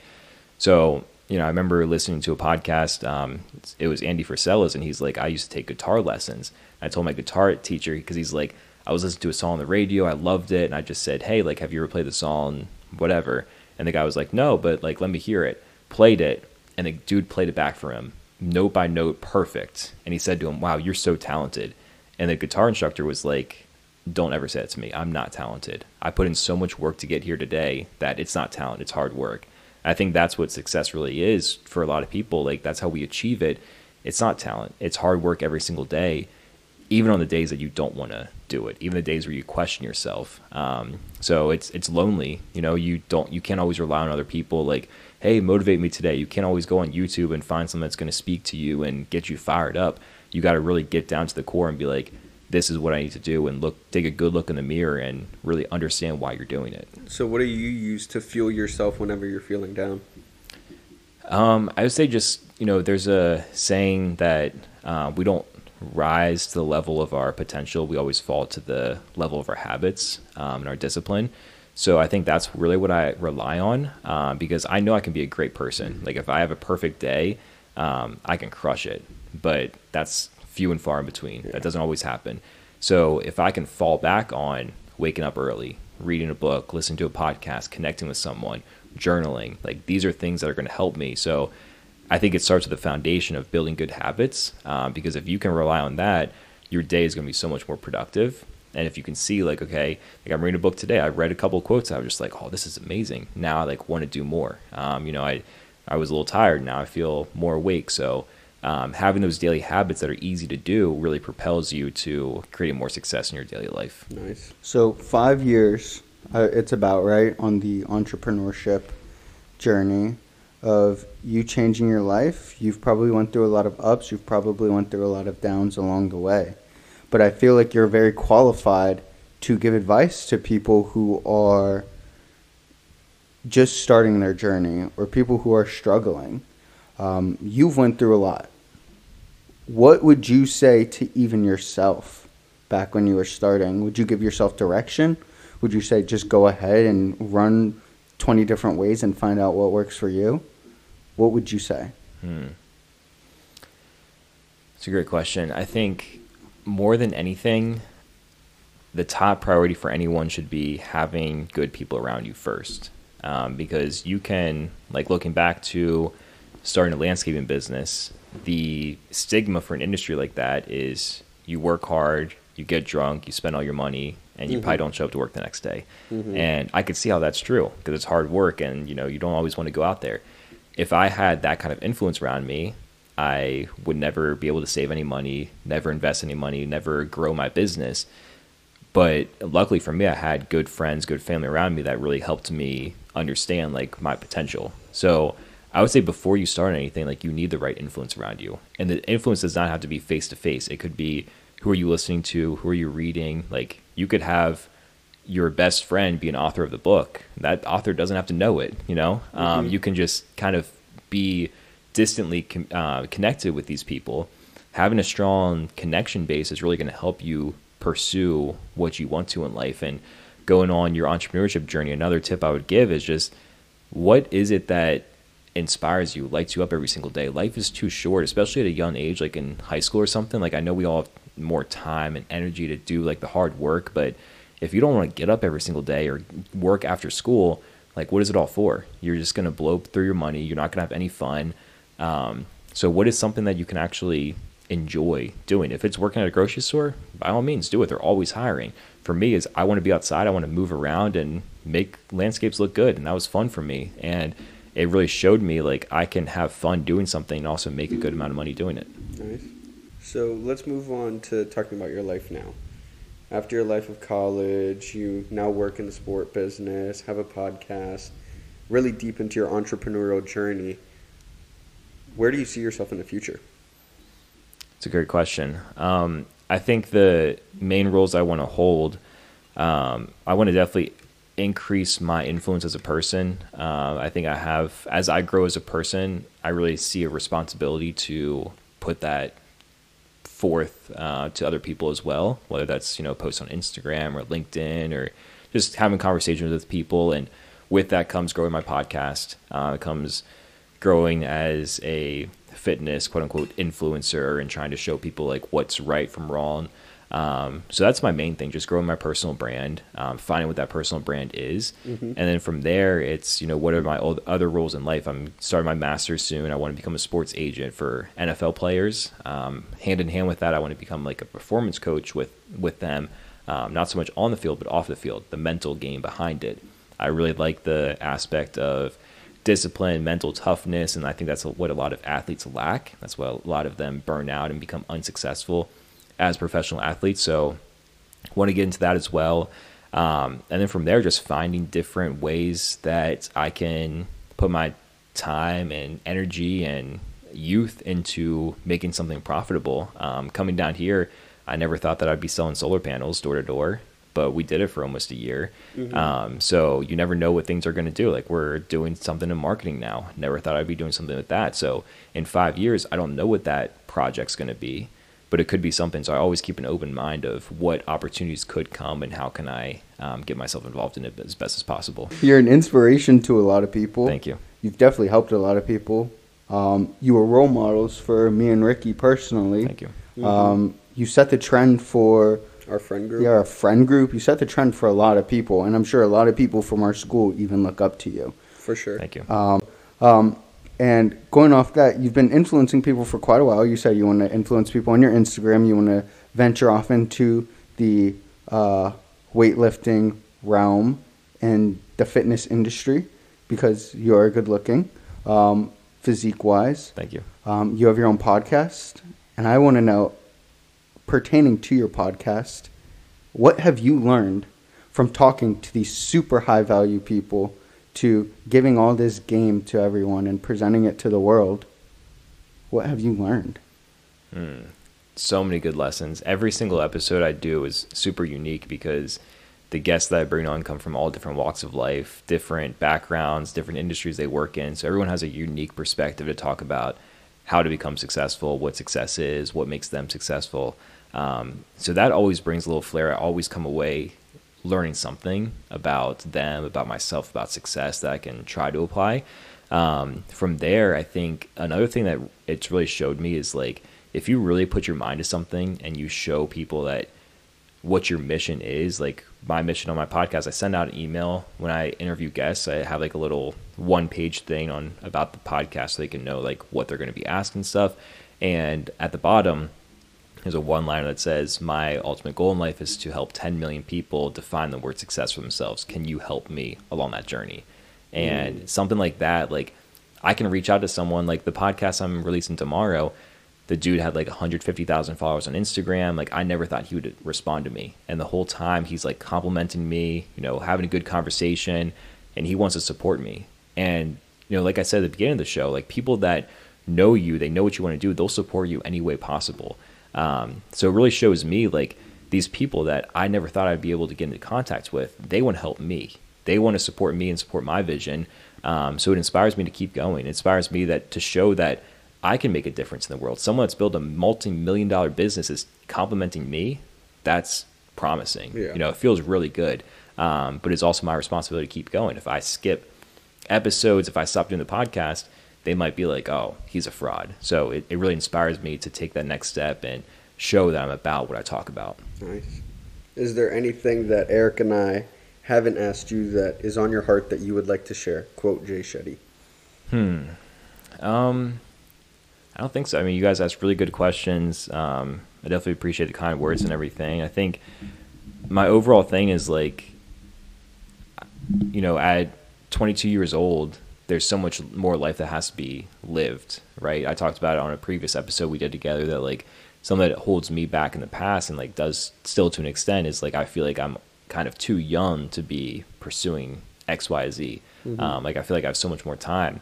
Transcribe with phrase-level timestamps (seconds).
[0.59, 3.07] So, you know, I remember listening to a podcast.
[3.07, 3.41] Um,
[3.79, 6.53] it was Andy Frisella's, and he's like, I used to take guitar lessons.
[6.81, 8.55] I told my guitar teacher because he's like,
[8.87, 11.03] I was listening to a song on the radio, I loved it, and I just
[11.03, 13.47] said, Hey, like, have you ever played the song, whatever?
[13.79, 15.63] And the guy was like, No, but like, let me hear it.
[15.89, 19.95] Played it, and the dude played it back for him, note by note, perfect.
[20.05, 21.75] And he said to him, Wow, you're so talented.
[22.19, 23.64] And the guitar instructor was like,
[24.11, 24.93] don't ever say that to me.
[24.93, 25.85] I'm not talented.
[26.03, 28.93] I put in so much work to get here today that it's not talent, it's
[28.93, 29.47] hard work.
[29.85, 32.45] I think that's what success really is for a lot of people.
[32.45, 33.59] Like that's how we achieve it.
[34.03, 34.75] It's not talent.
[34.81, 36.29] It's hard work every single day,
[36.91, 39.35] even on the days that you don't want to do it, even the days where
[39.35, 40.41] you question yourself.
[40.53, 42.41] Um, so it's it's lonely.
[42.53, 44.65] You know, you don't you can't always rely on other people.
[44.65, 44.89] Like,
[45.21, 46.15] hey, motivate me today.
[46.15, 48.83] You can't always go on YouTube and find something that's going to speak to you
[48.83, 50.01] and get you fired up.
[50.31, 52.13] You got to really get down to the core and be like,
[52.51, 54.63] this is what I need to do, and look, take a good look in the
[54.63, 56.89] mirror and really understand why you're doing it.
[57.07, 60.01] so what do you use to fuel yourself whenever you're feeling down
[61.29, 64.53] Um, I would say just you know, there's a saying that
[64.85, 65.45] uh, we don't
[65.93, 67.87] rise to the level of our potential.
[67.87, 71.31] We always fall to the level of our habits um, and our discipline.
[71.75, 75.13] So I think that's really what I rely on uh, because I know I can
[75.13, 76.01] be a great person.
[76.05, 77.39] Like if I have a perfect day,
[77.77, 79.03] um, I can crush it.
[79.35, 81.43] But that's few and far in between.
[81.45, 81.53] Yeah.
[81.53, 82.41] That doesn't always happen.
[82.81, 87.07] So if I can fall back on waking up early, reading a book, listening to
[87.07, 88.63] a podcast, connecting with someone,
[88.97, 91.15] journaling, like these are things that are going to help me.
[91.17, 91.51] So
[92.09, 95.39] I think it starts with the foundation of building good habits um, because if you
[95.39, 96.31] can rely on that,
[96.71, 98.45] your day is going to be so much more productive.
[98.75, 101.33] And if you can see, like, okay, like I'm reading a book today, I read
[101.33, 103.27] a couple of quotes, I was just like, oh, this is amazing.
[103.35, 104.59] Now I like want to do more.
[104.73, 105.43] Um, you know, I
[105.87, 106.63] I was a little tired.
[106.63, 107.91] Now I feel more awake.
[107.91, 108.27] So
[108.65, 112.79] um, having those daily habits that are easy to do really propels you to creating
[112.79, 114.07] more success in your daily life.
[114.11, 114.55] Nice.
[114.63, 116.03] So five years,
[116.35, 118.83] uh, it's about right on the entrepreneurship
[119.59, 120.17] journey
[120.63, 122.57] of you changing your life.
[122.59, 124.11] You've probably went through a lot of ups.
[124.11, 126.55] You've probably went through a lot of downs along the way.
[127.11, 129.03] But I feel like you're very qualified
[129.43, 131.85] to give advice to people who are
[133.47, 136.41] just starting their journey or people who are struggling.
[136.99, 138.49] Um, you've went through a lot.
[139.67, 142.29] What would you say to even yourself
[142.69, 143.85] back when you were starting?
[143.85, 145.17] Would you give yourself direction?
[145.61, 147.81] Would you say just go ahead and run
[148.19, 150.43] 20 different ways and find out what works for you?
[151.17, 151.93] what would you say?
[152.21, 152.49] Hmm.
[154.77, 155.53] It's a great question.
[155.53, 156.21] I think
[156.65, 157.81] more than anything,
[158.93, 162.91] the top priority for anyone should be having good people around you first.
[163.23, 166.13] Um, because you can, like looking back to
[166.63, 168.13] starting a landscaping business,
[168.45, 173.33] the stigma for an industry like that is you work hard, you get drunk, you
[173.33, 174.65] spend all your money, and you mm-hmm.
[174.65, 175.85] probably don't show up to work the next day.
[176.11, 176.37] Mm-hmm.
[176.37, 179.19] And I could see how that's true because it's hard work, and you know you
[179.19, 180.21] don't always want to go out there
[180.77, 182.75] if I had that kind of influence around me,
[183.17, 187.33] I would never be able to save any money, never invest any money, never grow
[187.33, 188.07] my business.
[188.93, 192.51] But luckily for me, I had good friends, good family around me that really helped
[192.51, 194.73] me understand like my potential.
[194.93, 195.37] So
[195.75, 198.61] I would say before you start anything, like you need the right influence around you.
[198.79, 200.69] And the influence does not have to be face to face.
[200.69, 201.27] It could be
[201.63, 203.45] who are you listening to, who are you reading.
[203.51, 204.69] Like you could have
[205.27, 207.23] your best friend be an author of the book.
[207.37, 209.23] That author doesn't have to know it, you know?
[209.33, 209.59] Um, mm-hmm.
[209.59, 210.71] Um, you can just kind of
[211.11, 211.51] be
[211.93, 214.29] distantly com- uh, connected with these people.
[214.73, 219.29] Having a strong connection base is really going to help you pursue what you want
[219.29, 219.83] to in life.
[219.83, 220.01] And
[220.47, 223.35] going on your entrepreneurship journey, another tip I would give is just
[223.91, 225.07] what is it that
[225.55, 227.29] inspires you, lights you up every single day?
[227.29, 230.41] Life is too short, especially at a young age, like in high school or something.
[230.41, 233.59] Like I know we all have more time and energy to do like the hard
[233.59, 234.15] work, but
[234.61, 236.23] if you don't want to get up every single day or
[236.55, 237.63] work after school,
[237.97, 238.87] like what is it all for?
[239.01, 240.43] You're just to blow through your money.
[240.43, 241.55] You're not to have any fun.
[241.99, 244.35] Um, so what is something that you can actually
[244.69, 245.71] enjoy doing?
[245.71, 247.89] If it's working at a grocery store, by all means do it.
[247.89, 248.73] They're always hiring.
[249.03, 250.27] For me, is I want to be outside.
[250.27, 253.63] I want to move around and make landscapes look good, and that was fun for
[253.63, 253.93] me.
[254.01, 254.35] And
[254.75, 257.97] it really showed me like I can have fun doing something and also make a
[257.97, 258.89] good amount of money doing it.
[259.19, 259.43] Nice.
[260.01, 262.55] So let's move on to talking about your life now
[263.35, 268.11] after your life of college, you now work in the sport business, have a podcast,
[268.71, 270.79] really deep into your entrepreneurial journey.
[272.15, 273.41] Where do you see yourself in the future?
[274.77, 275.59] It's a great question.
[275.77, 278.99] Um, I think the main roles I want to hold,
[279.57, 280.93] um, I want to definitely
[281.37, 283.39] increase my influence as a person.
[283.57, 287.09] Uh, I think I have, as I grow as a person, I really see a
[287.09, 289.35] responsibility to put that
[290.23, 294.25] forth uh, to other people as well, whether that's you know posts on Instagram or
[294.25, 295.11] LinkedIn or
[295.53, 297.13] just having conversations with people.
[297.13, 297.29] And
[297.71, 299.37] with that comes growing my podcast.
[299.51, 300.23] Uh, comes
[300.81, 306.11] growing as a fitness quote unquote influencer and trying to show people like what's right
[306.11, 306.69] from wrong
[307.11, 310.69] um, so that's my main thing, just growing my personal brand, um, finding what that
[310.69, 312.07] personal brand is, mm-hmm.
[312.07, 315.07] and then from there, it's you know what are my old, other roles in life.
[315.07, 316.51] I'm starting my master's soon.
[316.51, 319.13] I want to become a sports agent for NFL players.
[319.25, 322.33] Um, hand in hand with that, I want to become like a performance coach with
[322.59, 323.11] with them,
[323.47, 326.43] um, not so much on the field but off the field, the mental game behind
[326.43, 326.63] it.
[326.99, 328.97] I really like the aspect of
[329.45, 332.95] discipline, mental toughness, and I think that's what a lot of athletes lack.
[333.01, 335.69] That's what a lot of them burn out and become unsuccessful
[336.19, 337.21] as professional athletes.
[337.21, 337.57] So
[338.35, 339.51] want to get into that as well.
[339.93, 344.75] Um, and then from there, just finding different ways that I can put my
[345.15, 346.99] time and energy and
[347.33, 349.93] youth into making something profitable.
[349.97, 351.11] Um, coming down here,
[351.47, 353.81] I never thought that I'd be selling solar panels door to door,
[354.15, 355.53] but we did it for almost a year.
[355.95, 358.11] Um, so you never know what things are going to do.
[358.11, 360.11] Like we're doing something in marketing now.
[360.17, 361.55] Never thought I'd be doing something with that.
[361.55, 361.85] So
[362.15, 364.89] in five years, I don't know what that project's going to be,
[365.31, 366.05] but it could be something.
[366.05, 369.49] So I always keep an open mind of what opportunities could come and how can
[369.49, 372.11] I um, get myself involved in it as best as possible.
[372.23, 374.07] You're an inspiration to a lot of people.
[374.07, 374.39] Thank you.
[374.63, 376.11] You've definitely helped a lot of people.
[376.49, 379.65] Um, you were role models for me and Ricky personally.
[379.67, 380.25] Thank you.
[380.25, 383.23] Um, you set the trend for Our friend group.
[383.23, 384.13] yeah, our friend group.
[384.15, 386.37] You set the trend for a lot of people, and I'm sure a lot of
[386.37, 388.33] people from our school even look up to you.
[388.55, 388.99] For sure.
[388.99, 389.25] Thank you.
[390.01, 390.37] Um,
[390.85, 393.65] and going off that, you've been influencing people for quite a while.
[393.65, 395.67] You said you want to influence people on your Instagram.
[395.67, 396.05] You want to
[396.35, 398.15] venture off into the
[398.49, 398.93] uh,
[399.35, 401.03] weightlifting realm
[401.41, 403.07] and the fitness industry
[403.49, 404.91] because you are good looking,
[405.25, 405.73] um,
[406.03, 406.91] physique wise.
[406.91, 407.25] Thank you.
[407.47, 409.01] Um, you have your own podcast,
[409.39, 410.13] and I want to know,
[411.07, 412.69] pertaining to your podcast,
[413.33, 414.45] what have you learned
[414.91, 417.57] from talking to these super high value people
[417.95, 421.65] to giving all this game to everyone and presenting it to the world?
[422.71, 423.59] What have you learned?
[425.17, 426.23] so many good lessons.
[426.27, 429.21] Every single episode I do is super unique because
[429.71, 433.53] the guests that I bring on come from all different walks of life, different backgrounds,
[433.53, 434.77] different industries they work in.
[434.77, 436.97] So everyone has a unique perspective to talk about
[437.45, 440.77] how to become successful, what success is, what makes them successful.
[441.13, 443.15] Um, so that always brings a little flair.
[443.15, 444.13] I always come away
[444.65, 449.23] learning something about them, about myself, about success that I can try to apply.
[449.71, 454.29] Um, from there, I think another thing that it's really showed me is like if
[454.29, 457.09] you really put your mind to something and you show people that
[457.83, 461.45] what your mission is like my mission on my podcast i send out an email
[461.59, 465.39] when i interview guests i have like a little one page thing on about the
[465.41, 467.95] podcast so they can know like what they're going to be asked and stuff
[468.41, 469.69] and at the bottom
[470.45, 473.59] there's a one liner that says my ultimate goal in life is to help 10
[473.59, 477.65] million people define the word success for themselves can you help me along that journey
[478.13, 478.69] and mm.
[478.69, 479.75] something like that like
[480.23, 483.13] i can reach out to someone like the podcast i'm releasing tomorrow
[483.67, 486.17] the dude had like 150,000 followers on Instagram.
[486.17, 487.95] Like I never thought he would respond to me.
[488.09, 491.93] And the whole time he's like complimenting me, you know, having a good conversation
[492.37, 493.47] and he wants to support me.
[493.77, 494.19] And
[494.49, 496.51] you know, like I said at the beginning of the show, like people that
[496.87, 499.79] know you, they know what you want to do, they'll support you any way possible.
[500.15, 501.97] Um, so it really shows me like
[502.31, 505.43] these people that I never thought I'd be able to get into contact with, they
[505.43, 506.17] want to help me.
[506.45, 508.27] They want to support me and support my vision.
[508.63, 510.27] Um, so it inspires me to keep going.
[510.27, 511.83] It inspires me that to show that
[512.23, 513.39] I can make a difference in the world.
[513.39, 516.81] Someone that's built a multi-million dollar business is complimenting me.
[517.23, 518.53] That's promising.
[518.57, 518.73] Yeah.
[518.73, 519.85] You know, it feels really good.
[520.17, 522.17] Um, but it's also my responsibility to keep going.
[522.17, 522.91] If I skip
[523.51, 525.25] episodes, if I stop doing the podcast,
[525.65, 528.91] they might be like, "Oh, he's a fraud." So it, it really inspires me to
[528.91, 530.03] take that next step and
[530.37, 531.99] show that I'm about what I talk about.
[532.21, 532.61] Nice.
[533.17, 535.07] Is there anything that Erik and I
[535.43, 538.23] haven't asked you that is on your heart that you would like to share?
[538.37, 539.19] Quote Jay Shetty.
[541.01, 541.61] Um,
[542.57, 542.99] I don't think so.
[542.99, 544.71] I mean, you guys asked really good questions.
[544.71, 547.23] Um, I definitely appreciate the kind words and everything.
[547.23, 547.61] I think
[548.49, 549.91] my overall thing is like,
[551.71, 552.29] you know, at
[552.71, 557.07] 22 years old, there's so much more life that has to be lived, right?
[557.07, 559.47] I talked about it on a previous episode we did together that like
[559.83, 563.07] something that holds me back in the past and like does still to an extent
[563.07, 563.99] is like I feel like I'm
[564.29, 567.63] kind of too young to be pursuing X, Y, Z.
[567.99, 569.61] Um, like I feel like I have so much more time,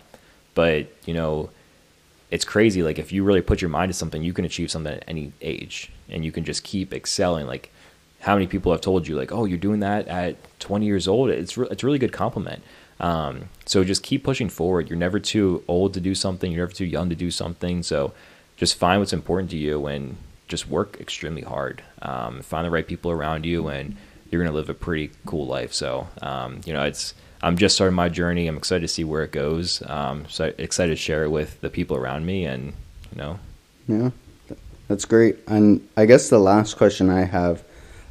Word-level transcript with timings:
but 0.55 0.87
you 1.07 1.15
know, 1.15 1.51
it's 2.31 2.45
crazy. 2.45 2.83
Like 2.83 2.99
if 2.99 3.13
you 3.13 3.25
really 3.25 3.43
put 3.43 3.61
your 3.61 3.69
mind 3.69 3.91
to 3.91 3.95
something, 3.95 4.23
you 4.23 4.33
can 4.33 4.45
achieve 4.45 4.71
something 4.71 4.95
at 4.95 5.05
any 5.07 5.33
age, 5.41 5.91
and 6.09 6.25
you 6.25 6.33
can 6.33 6.45
just 6.45 6.65
keep 6.65 6.93
excelling. 6.93 7.47
Like 7.47 7.71
how 8.21 8.35
many 8.35 8.47
people 8.47 8.71
have 8.73 8.81
told 8.81 9.07
you, 9.09 9.17
like, 9.17 9.33
"Oh, 9.33 9.45
you're 9.45 9.59
doing 9.59 9.81
that 9.81 10.07
at 10.09 10.37
20 10.61 10.87
years 10.87 11.09
old." 11.09 11.31
It's 11.31 11.57
re- 11.57 11.69
it's 11.71 11.83
a 11.83 11.87
really 11.87 11.99
good 11.99 12.13
compliment. 12.13 12.63
Um, 13.03 13.49
so 13.67 13.85
just 13.85 14.03
keep 14.03 14.23
pushing 14.23 14.49
forward. 14.49 14.89
You're 14.89 14.99
never 14.99 15.19
too 15.19 15.65
old 15.69 15.93
to 15.95 16.01
do 16.01 16.15
something. 16.15 16.51
You're 16.51 16.63
never 16.63 16.73
too 16.73 16.87
young 16.87 17.11
to 17.11 17.17
do 17.17 17.31
something. 17.31 17.83
So 17.83 18.15
just 18.57 18.77
find 18.77 19.01
what's 19.01 19.13
important 19.13 19.51
to 19.51 19.57
you 19.57 19.87
and 19.87 20.17
just 20.47 20.69
work 20.69 20.99
extremely 21.01 21.43
hard. 21.43 21.83
Um, 22.01 22.43
find 22.43 22.65
the 22.65 22.71
right 22.71 22.87
people 22.87 23.11
around 23.11 23.45
you, 23.45 23.69
and 23.69 23.97
you're 24.31 24.43
gonna 24.43 24.55
live 24.55 24.71
a 24.71 24.75
pretty 24.75 25.11
cool 25.27 25.47
life. 25.47 25.73
So 25.73 26.07
um, 26.23 26.61
you 26.65 26.73
know, 26.73 26.85
it's 26.85 27.15
I'm 27.43 27.57
just 27.57 27.75
starting 27.75 27.97
my 27.97 28.09
journey. 28.09 28.47
I'm 28.47 28.57
excited 28.57 28.83
to 28.83 28.89
see 28.89 29.03
where 29.03 29.25
it 29.25 29.33
goes. 29.33 29.83
Um, 29.87 30.27
so 30.29 30.53
excited 30.59 30.93
to 30.93 30.97
share 30.97 31.25
it 31.25 31.31
with 31.31 31.61
the 31.61 31.71
people 31.71 31.97
around 31.97 32.25
me, 32.25 32.45
and 32.45 32.73
you 33.11 33.19
know, 33.19 33.41
Yeah, 33.89 34.11
that's 34.87 35.05
great. 35.07 35.39
And 35.49 35.87
I 35.97 36.07
guess 36.07 36.29
the 36.29 36.39
last 36.39 36.77
question 36.77 37.11
I 37.11 37.25
have, 37.25 37.65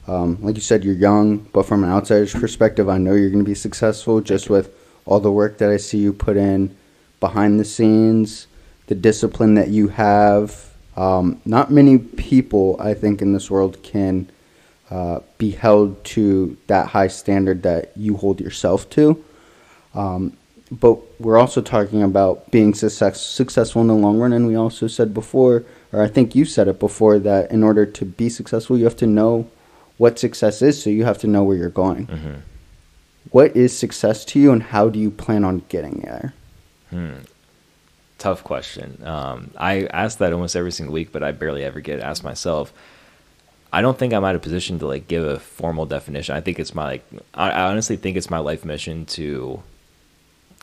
um, 0.07 0.37
like 0.41 0.55
you 0.55 0.61
said, 0.61 0.83
you're 0.83 0.95
young, 0.95 1.37
but 1.53 1.65
from 1.65 1.83
an 1.83 1.91
outsider's 1.91 2.33
perspective, 2.33 2.89
I 2.89 2.97
know 2.97 3.13
you're 3.13 3.29
going 3.29 3.45
to 3.45 3.49
be 3.49 3.55
successful 3.55 4.19
just 4.19 4.49
with 4.49 4.80
all 5.05 5.19
the 5.19 5.31
work 5.31 5.57
that 5.57 5.69
I 5.69 5.77
see 5.77 5.97
you 5.97 6.13
put 6.13 6.37
in 6.37 6.75
behind 7.19 7.59
the 7.59 7.65
scenes, 7.65 8.47
the 8.87 8.95
discipline 8.95 9.55
that 9.55 9.69
you 9.69 9.87
have. 9.89 10.69
Um, 10.97 11.41
not 11.45 11.71
many 11.71 11.97
people, 11.97 12.75
I 12.79 12.93
think, 12.93 13.21
in 13.21 13.33
this 13.33 13.49
world 13.49 13.81
can 13.83 14.29
uh, 14.89 15.21
be 15.37 15.51
held 15.51 16.03
to 16.03 16.57
that 16.67 16.87
high 16.87 17.07
standard 17.07 17.63
that 17.63 17.91
you 17.95 18.17
hold 18.17 18.41
yourself 18.41 18.89
to. 18.91 19.23
Um, 19.95 20.37
but 20.71 20.99
we're 21.19 21.37
also 21.37 21.61
talking 21.61 22.01
about 22.01 22.49
being 22.51 22.73
success, 22.73 23.21
successful 23.21 23.81
in 23.81 23.87
the 23.87 23.93
long 23.93 24.19
run. 24.19 24.33
And 24.33 24.47
we 24.47 24.55
also 24.55 24.87
said 24.87 25.13
before, 25.13 25.63
or 25.91 26.01
I 26.01 26.07
think 26.07 26.33
you 26.35 26.45
said 26.45 26.67
it 26.67 26.79
before, 26.79 27.19
that 27.19 27.51
in 27.51 27.63
order 27.63 27.85
to 27.85 28.05
be 28.05 28.29
successful, 28.29 28.77
you 28.77 28.85
have 28.85 28.95
to 28.97 29.07
know 29.07 29.49
what 29.97 30.17
success 30.17 30.61
is. 30.61 30.81
So 30.81 30.89
you 30.89 31.03
have 31.05 31.17
to 31.19 31.27
know 31.27 31.43
where 31.43 31.57
you're 31.57 31.69
going. 31.69 32.07
What 33.29 33.55
is 33.55 33.77
success 33.77 34.25
to 34.25 34.39
you, 34.39 34.51
and 34.51 34.63
how 34.63 34.89
do 34.89 34.99
you 34.99 35.11
plan 35.11 35.43
on 35.43 35.63
getting 35.69 36.01
there? 36.01 36.33
tough 38.21 38.43
question. 38.43 39.01
Um, 39.03 39.51
I 39.57 39.85
ask 39.85 40.19
that 40.19 40.31
almost 40.31 40.55
every 40.55 40.71
single 40.71 40.93
week, 40.93 41.11
but 41.11 41.23
I 41.23 41.31
barely 41.31 41.63
ever 41.63 41.79
get 41.79 41.99
asked 41.99 42.23
myself. 42.23 42.71
I 43.73 43.81
don't 43.81 43.97
think 43.97 44.13
I'm 44.13 44.23
out 44.23 44.35
of 44.35 44.41
position 44.41 44.77
to 44.79 44.87
like 44.87 45.07
give 45.07 45.23
a 45.23 45.39
formal 45.39 45.85
definition. 45.85 46.35
I 46.35 46.41
think 46.41 46.59
it's 46.59 46.75
my 46.75 46.83
like 46.83 47.05
I 47.33 47.63
honestly 47.63 47.95
think 47.95 48.17
it's 48.17 48.29
my 48.29 48.37
life 48.39 48.63
mission 48.63 49.05
to 49.07 49.63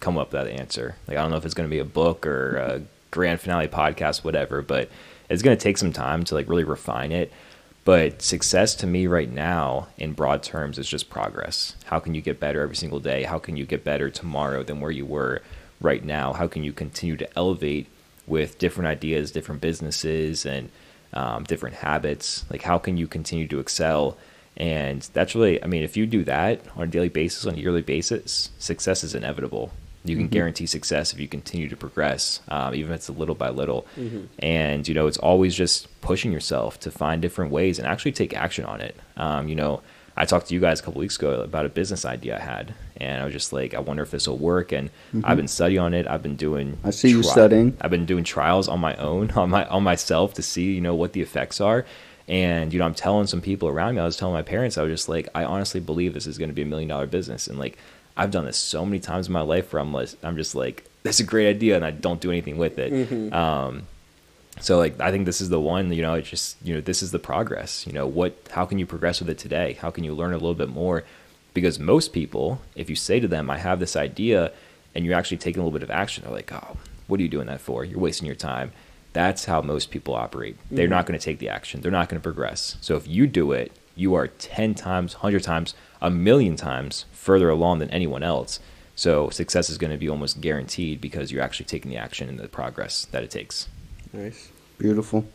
come 0.00 0.18
up 0.18 0.32
with 0.32 0.44
that 0.44 0.52
answer. 0.52 0.96
Like 1.09 1.16
I 1.16 1.22
don't 1.22 1.30
know 1.30 1.36
if 1.36 1.44
it's 1.44 1.54
going 1.54 1.68
to 1.68 1.74
be 1.74 1.80
a 1.80 1.84
book 1.84 2.26
or 2.26 2.56
a 2.56 2.82
grand 3.11 3.40
finale 3.40 3.66
podcast, 3.66 4.24
whatever, 4.24 4.62
but 4.62 4.88
it's 5.28 5.42
going 5.42 5.56
to 5.56 5.62
take 5.62 5.78
some 5.78 5.92
time 5.92 6.24
to 6.24 6.34
like 6.34 6.48
really 6.48 6.64
refine 6.64 7.11
it. 7.11 7.32
But 7.89 8.20
success 8.20 8.74
to 8.74 8.86
me 8.86 9.07
right 9.07 9.32
now, 9.32 9.89
in 9.97 10.12
broad 10.12 10.43
terms, 10.43 10.76
is 10.76 10.86
just 10.86 11.09
progress. 11.09 11.74
How 11.86 11.99
can 11.99 12.14
you 12.14 12.20
get 12.20 12.39
better 12.39 12.61
every 12.61 12.76
single 12.76 13.01
day? 13.01 13.22
How 13.22 13.39
can 13.39 13.57
you 13.57 13.64
get 13.64 13.82
better 13.82 14.11
tomorrow 14.11 14.62
than 14.62 14.80
where 14.80 14.91
you 14.91 15.07
were 15.07 15.41
right 15.80 16.05
now? 16.05 16.34
How 16.34 16.49
can 16.49 16.62
you 16.62 16.74
continue 16.74 17.16
to 17.16 17.39
elevate 17.39 17.86
with 18.26 18.59
different 18.59 18.89
ideas, 18.89 19.30
different 19.30 19.62
businesses, 19.62 20.45
and 20.45 20.68
um, 21.14 21.45
different 21.45 21.76
habits? 21.76 22.45
Like, 22.51 22.61
how 22.61 22.76
can 22.76 22.99
you 22.99 23.07
continue 23.07 23.49
to 23.49 23.59
excel? 23.59 24.18
And 24.59 25.01
that's 25.14 25.34
really, 25.34 25.64
I 25.64 25.66
mean, 25.66 25.82
if 25.82 25.97
you 25.97 26.05
do 26.05 26.24
that 26.24 26.61
on 26.76 26.82
a 26.82 26.89
daily 26.89 27.09
basis, 27.09 27.47
on 27.47 27.55
a 27.55 27.57
yearly 27.57 27.80
basis, 27.80 28.51
success 28.59 29.03
is 29.03 29.14
inevitable. 29.14 29.72
You 30.09 30.16
can 30.16 30.26
Mm-hmm. 30.26 30.32
guarantee 30.32 30.66
success 30.66 31.12
if 31.12 31.20
you 31.20 31.28
continue 31.28 31.68
to 31.68 31.76
progress, 31.76 32.40
um, 32.48 32.74
even 32.74 32.92
if 32.92 32.96
it's 32.96 33.09
a 33.09 33.12
little 33.12 33.34
by 33.34 33.50
little. 33.50 33.86
Mm-hmm. 33.96 34.24
And 34.40 34.86
you 34.88 34.94
know, 34.94 35.06
it's 35.06 35.18
always 35.18 35.54
just 35.54 35.88
pushing 36.00 36.32
yourself 36.32 36.78
to 36.80 36.90
find 36.90 37.22
different 37.22 37.50
ways 37.50 37.78
and 37.78 37.86
actually 37.86 38.12
take 38.12 38.34
action 38.34 38.64
on 38.64 38.80
it. 38.80 38.96
Um, 39.16 39.48
you 39.48 39.54
know, 39.54 39.82
I 40.16 40.24
talked 40.24 40.48
to 40.48 40.54
you 40.54 40.61
guys 40.61 40.80
a 40.80 40.82
couple 40.82 40.98
weeks 40.98 41.16
ago 41.16 41.42
about 41.42 41.64
a 41.64 41.68
business 41.68 42.04
idea 42.04 42.36
I 42.36 42.40
had, 42.40 42.74
and 42.96 43.22
I 43.22 43.24
was 43.24 43.32
just 43.32 43.52
like, 43.52 43.72
I 43.74 43.78
wonder 43.78 44.02
if 44.02 44.11
this 44.11 44.26
will 44.26 44.36
work. 44.36 44.72
And 44.72 44.90
I've 45.22 45.36
been 45.36 45.46
studying 45.46 45.80
on 45.80 45.94
it. 45.94 46.09
I've 46.09 46.22
been 46.22 46.34
doing. 46.36 46.72
Mm-hmm. 46.72 46.86
I 46.88 46.90
see 46.90 47.11
you 47.11 47.22
studying. 47.22 47.76
I've 47.80 47.90
been 47.92 48.06
doing 48.06 48.24
trials 48.24 48.66
on 48.68 48.80
my 48.80 48.96
own, 48.96 49.30
on 49.36 49.48
my 49.50 49.64
on 49.66 49.84
myself 49.84 50.34
to 50.34 50.42
see, 50.42 50.72
you 50.74 50.80
know, 50.80 50.94
what 50.94 51.12
the 51.12 51.22
effects 51.22 51.61
are. 51.61 51.86
And 52.26 52.72
you 52.74 52.78
know, 52.78 52.84
I'm 52.84 52.94
telling 52.94 53.26
some 53.26 53.40
people 53.40 53.68
around 53.68 53.94
me. 53.94 54.00
I 54.00 54.04
was 54.04 54.16
telling 54.16 54.34
my 54.34 54.42
parents. 54.42 54.76
I 54.76 54.82
was 54.82 54.92
just 54.92 55.09
like, 55.09 55.28
I 55.34 55.44
honestly 55.44 55.80
believe 55.80 56.12
this 56.14 56.26
is 56.26 56.36
going 56.36 56.50
to 56.50 56.54
be 56.54 56.62
a 56.62 56.66
million 56.66 56.88
dollar 56.88 57.06
business. 57.06 57.46
And 57.46 57.59
like, 57.59 57.78
I've 58.19 58.31
done 58.33 58.45
this 58.45 58.57
so 58.59 58.85
many 58.85 58.99
times 58.99 59.29
in 59.29 59.33
my 59.33 59.41
life 59.41 59.73
where 59.73 59.81
I'm 59.81 59.93
like, 59.93 60.11
I'm 60.23 60.37
just 60.37 60.55
like, 60.55 60.85
that's 61.05 61.21
a 61.21 61.25
great 61.25 61.49
idea, 61.49 61.77
and 61.77 61.85
I 61.85 61.93
don't 61.93 62.21
do 62.21 62.31
anything 62.31 62.59
with 62.59 62.79
it. 62.79 63.33
Um, 63.33 63.85
so 64.61 64.77
like, 64.77 65.01
I 65.01 65.11
think 65.12 65.25
this 65.25 65.41
is 65.41 65.49
the 65.49 65.61
one. 65.61 65.93
You 65.93 66.03
know, 66.03 66.14
it's 66.14 66.29
just 66.29 66.57
you 66.64 66.75
know, 66.75 66.81
this 66.81 67.03
is 67.03 67.12
the 67.12 67.21
progress. 67.21 67.87
You 67.87 67.93
know, 67.93 68.07
what? 68.07 68.37
How 68.51 68.66
can 68.66 68.79
you 68.79 68.87
progress 68.87 69.21
with 69.21 69.31
it 69.31 69.39
today? 69.39 69.75
How 69.81 69.91
can 69.91 70.03
you 70.05 70.12
learn 70.14 70.33
a 70.33 70.37
little 70.37 70.55
bit 70.55 70.69
more? 70.69 71.05
Because 71.55 71.79
most 71.79 72.12
people, 72.12 72.61
if 72.75 72.91
you 72.91 72.97
say 72.97 73.21
to 73.21 73.29
them, 73.29 73.49
I 73.51 73.59
have 73.59 73.79
this 73.81 73.97
idea, 73.97 74.53
and 74.95 75.05
you're 75.05 75.14
actually 75.14 75.39
taking 75.39 75.61
a 75.61 75.64
little 75.64 75.79
bit 75.79 75.85
of 75.85 75.91
action, 75.91 76.25
they're 76.25 76.33
like, 76.33 76.53
oh, 76.53 76.77
what 77.07 77.21
are 77.21 77.23
you 77.23 77.29
doing 77.29 77.47
that 77.47 77.61
for? 77.61 77.85
You're 77.85 78.01
wasting 78.01 78.27
your 78.27 78.35
time. 78.37 78.73
That's 79.12 79.47
how 79.47 79.62
most 79.62 79.91
people 79.91 80.14
operate. 80.14 80.57
They're 80.71 80.89
not 80.89 81.07
going 81.07 81.19
to 81.19 81.25
take 81.25 81.39
the 81.39 81.49
action. 81.49 81.81
They're 81.81 81.91
not 81.91 82.09
going 82.09 82.21
to 82.21 82.23
progress. 82.23 82.77
So 82.81 82.97
if 82.97 83.09
you 83.09 83.27
do 83.27 83.53
it, 83.53 83.73
you 83.97 84.14
are 84.14 84.29
10 84.29 84.75
times, 84.75 85.14
100 85.14 85.43
times, 85.43 85.75
a 86.01 86.11
million 86.11 86.57
times 86.57 87.05
further 87.12 87.49
along 87.51 87.78
than 87.78 87.90
anyone 87.90 88.22
else. 88.22 88.61
So 88.94 89.30
success 89.30 89.70
is 89.70 89.78
going 89.78 89.92
to 89.92 89.96
be 89.96 90.09
almost 90.09 90.40
guaranteed 90.40 91.01
because 91.01 91.30
you're 91.30 91.42
actually 91.42 91.66
taking 91.66 91.90
the 91.90 91.96
action 91.96 92.28
and 92.28 92.38
the 92.38 92.49
progress 92.49 93.05
that 93.12 93.22
it 93.22 93.30
takes. 93.30 93.68
Nice. 94.12 94.51
Beautiful. 94.78 95.26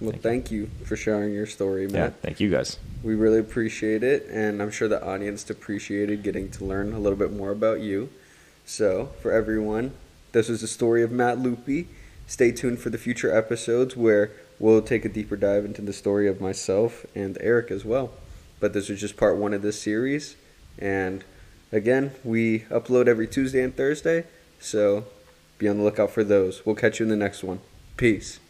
Well, 0.00 0.10
Thank 0.10 0.22
thank 0.22 0.50
you 0.50 0.70
for 0.84 0.96
sharing 0.96 1.32
your 1.32 1.46
story, 1.46 1.82
Yeah, 1.86 1.92
Matt. 1.92 2.20
thank 2.22 2.40
you 2.40 2.50
guys. 2.50 2.78
We 3.04 3.14
really 3.14 3.38
appreciate 3.38 4.02
it, 4.02 4.26
and 4.28 4.60
I'm 4.60 4.70
sure 4.72 4.88
the 4.88 5.04
audience 5.04 5.48
appreciated 5.48 6.22
getting 6.24 6.50
to 6.52 6.64
learn 6.64 6.92
a 6.92 6.98
little 6.98 7.18
bit 7.18 7.32
more 7.32 7.52
about 7.52 7.80
you. 7.80 8.08
So, 8.66 9.10
for 9.22 9.30
everyone, 9.30 9.92
this 10.32 10.48
was 10.48 10.62
the 10.62 10.66
story 10.66 11.02
of 11.04 11.12
Matt 11.12 11.38
Loopy. 11.38 11.86
Stay 12.26 12.50
tuned 12.50 12.80
for 12.80 12.90
the 12.90 12.98
future 12.98 13.34
episodes 13.34 13.96
where 13.96 14.32
we'll 14.58 14.82
take 14.82 15.04
a 15.04 15.08
deeper 15.08 15.36
dive 15.36 15.64
into 15.64 15.82
the 15.82 15.92
story 15.92 16.26
of 16.26 16.40
myself 16.40 17.06
and 17.14 17.38
Erik 17.40 17.70
as 17.70 17.84
well. 17.84 18.10
But 18.64 18.72
this 18.72 18.88
was 18.88 18.98
just 18.98 19.18
part 19.18 19.36
one 19.36 19.52
of 19.52 19.60
this 19.60 19.78
series, 19.78 20.36
and 20.78 21.22
again, 21.70 22.12
we 22.24 22.60
upload 22.70 23.08
every 23.08 23.26
Tuesday 23.26 23.62
and 23.62 23.76
Thursday, 23.76 24.24
so 24.58 25.04
be 25.58 25.68
on 25.68 25.76
the 25.76 25.84
lookout 25.84 26.10
for 26.10 26.24
those. 26.24 26.64
We'll 26.64 26.74
catch 26.74 26.98
you 26.98 27.04
in 27.04 27.10
the 27.10 27.14
next 27.14 27.44
one. 27.44 27.60
Peace. 27.98 28.40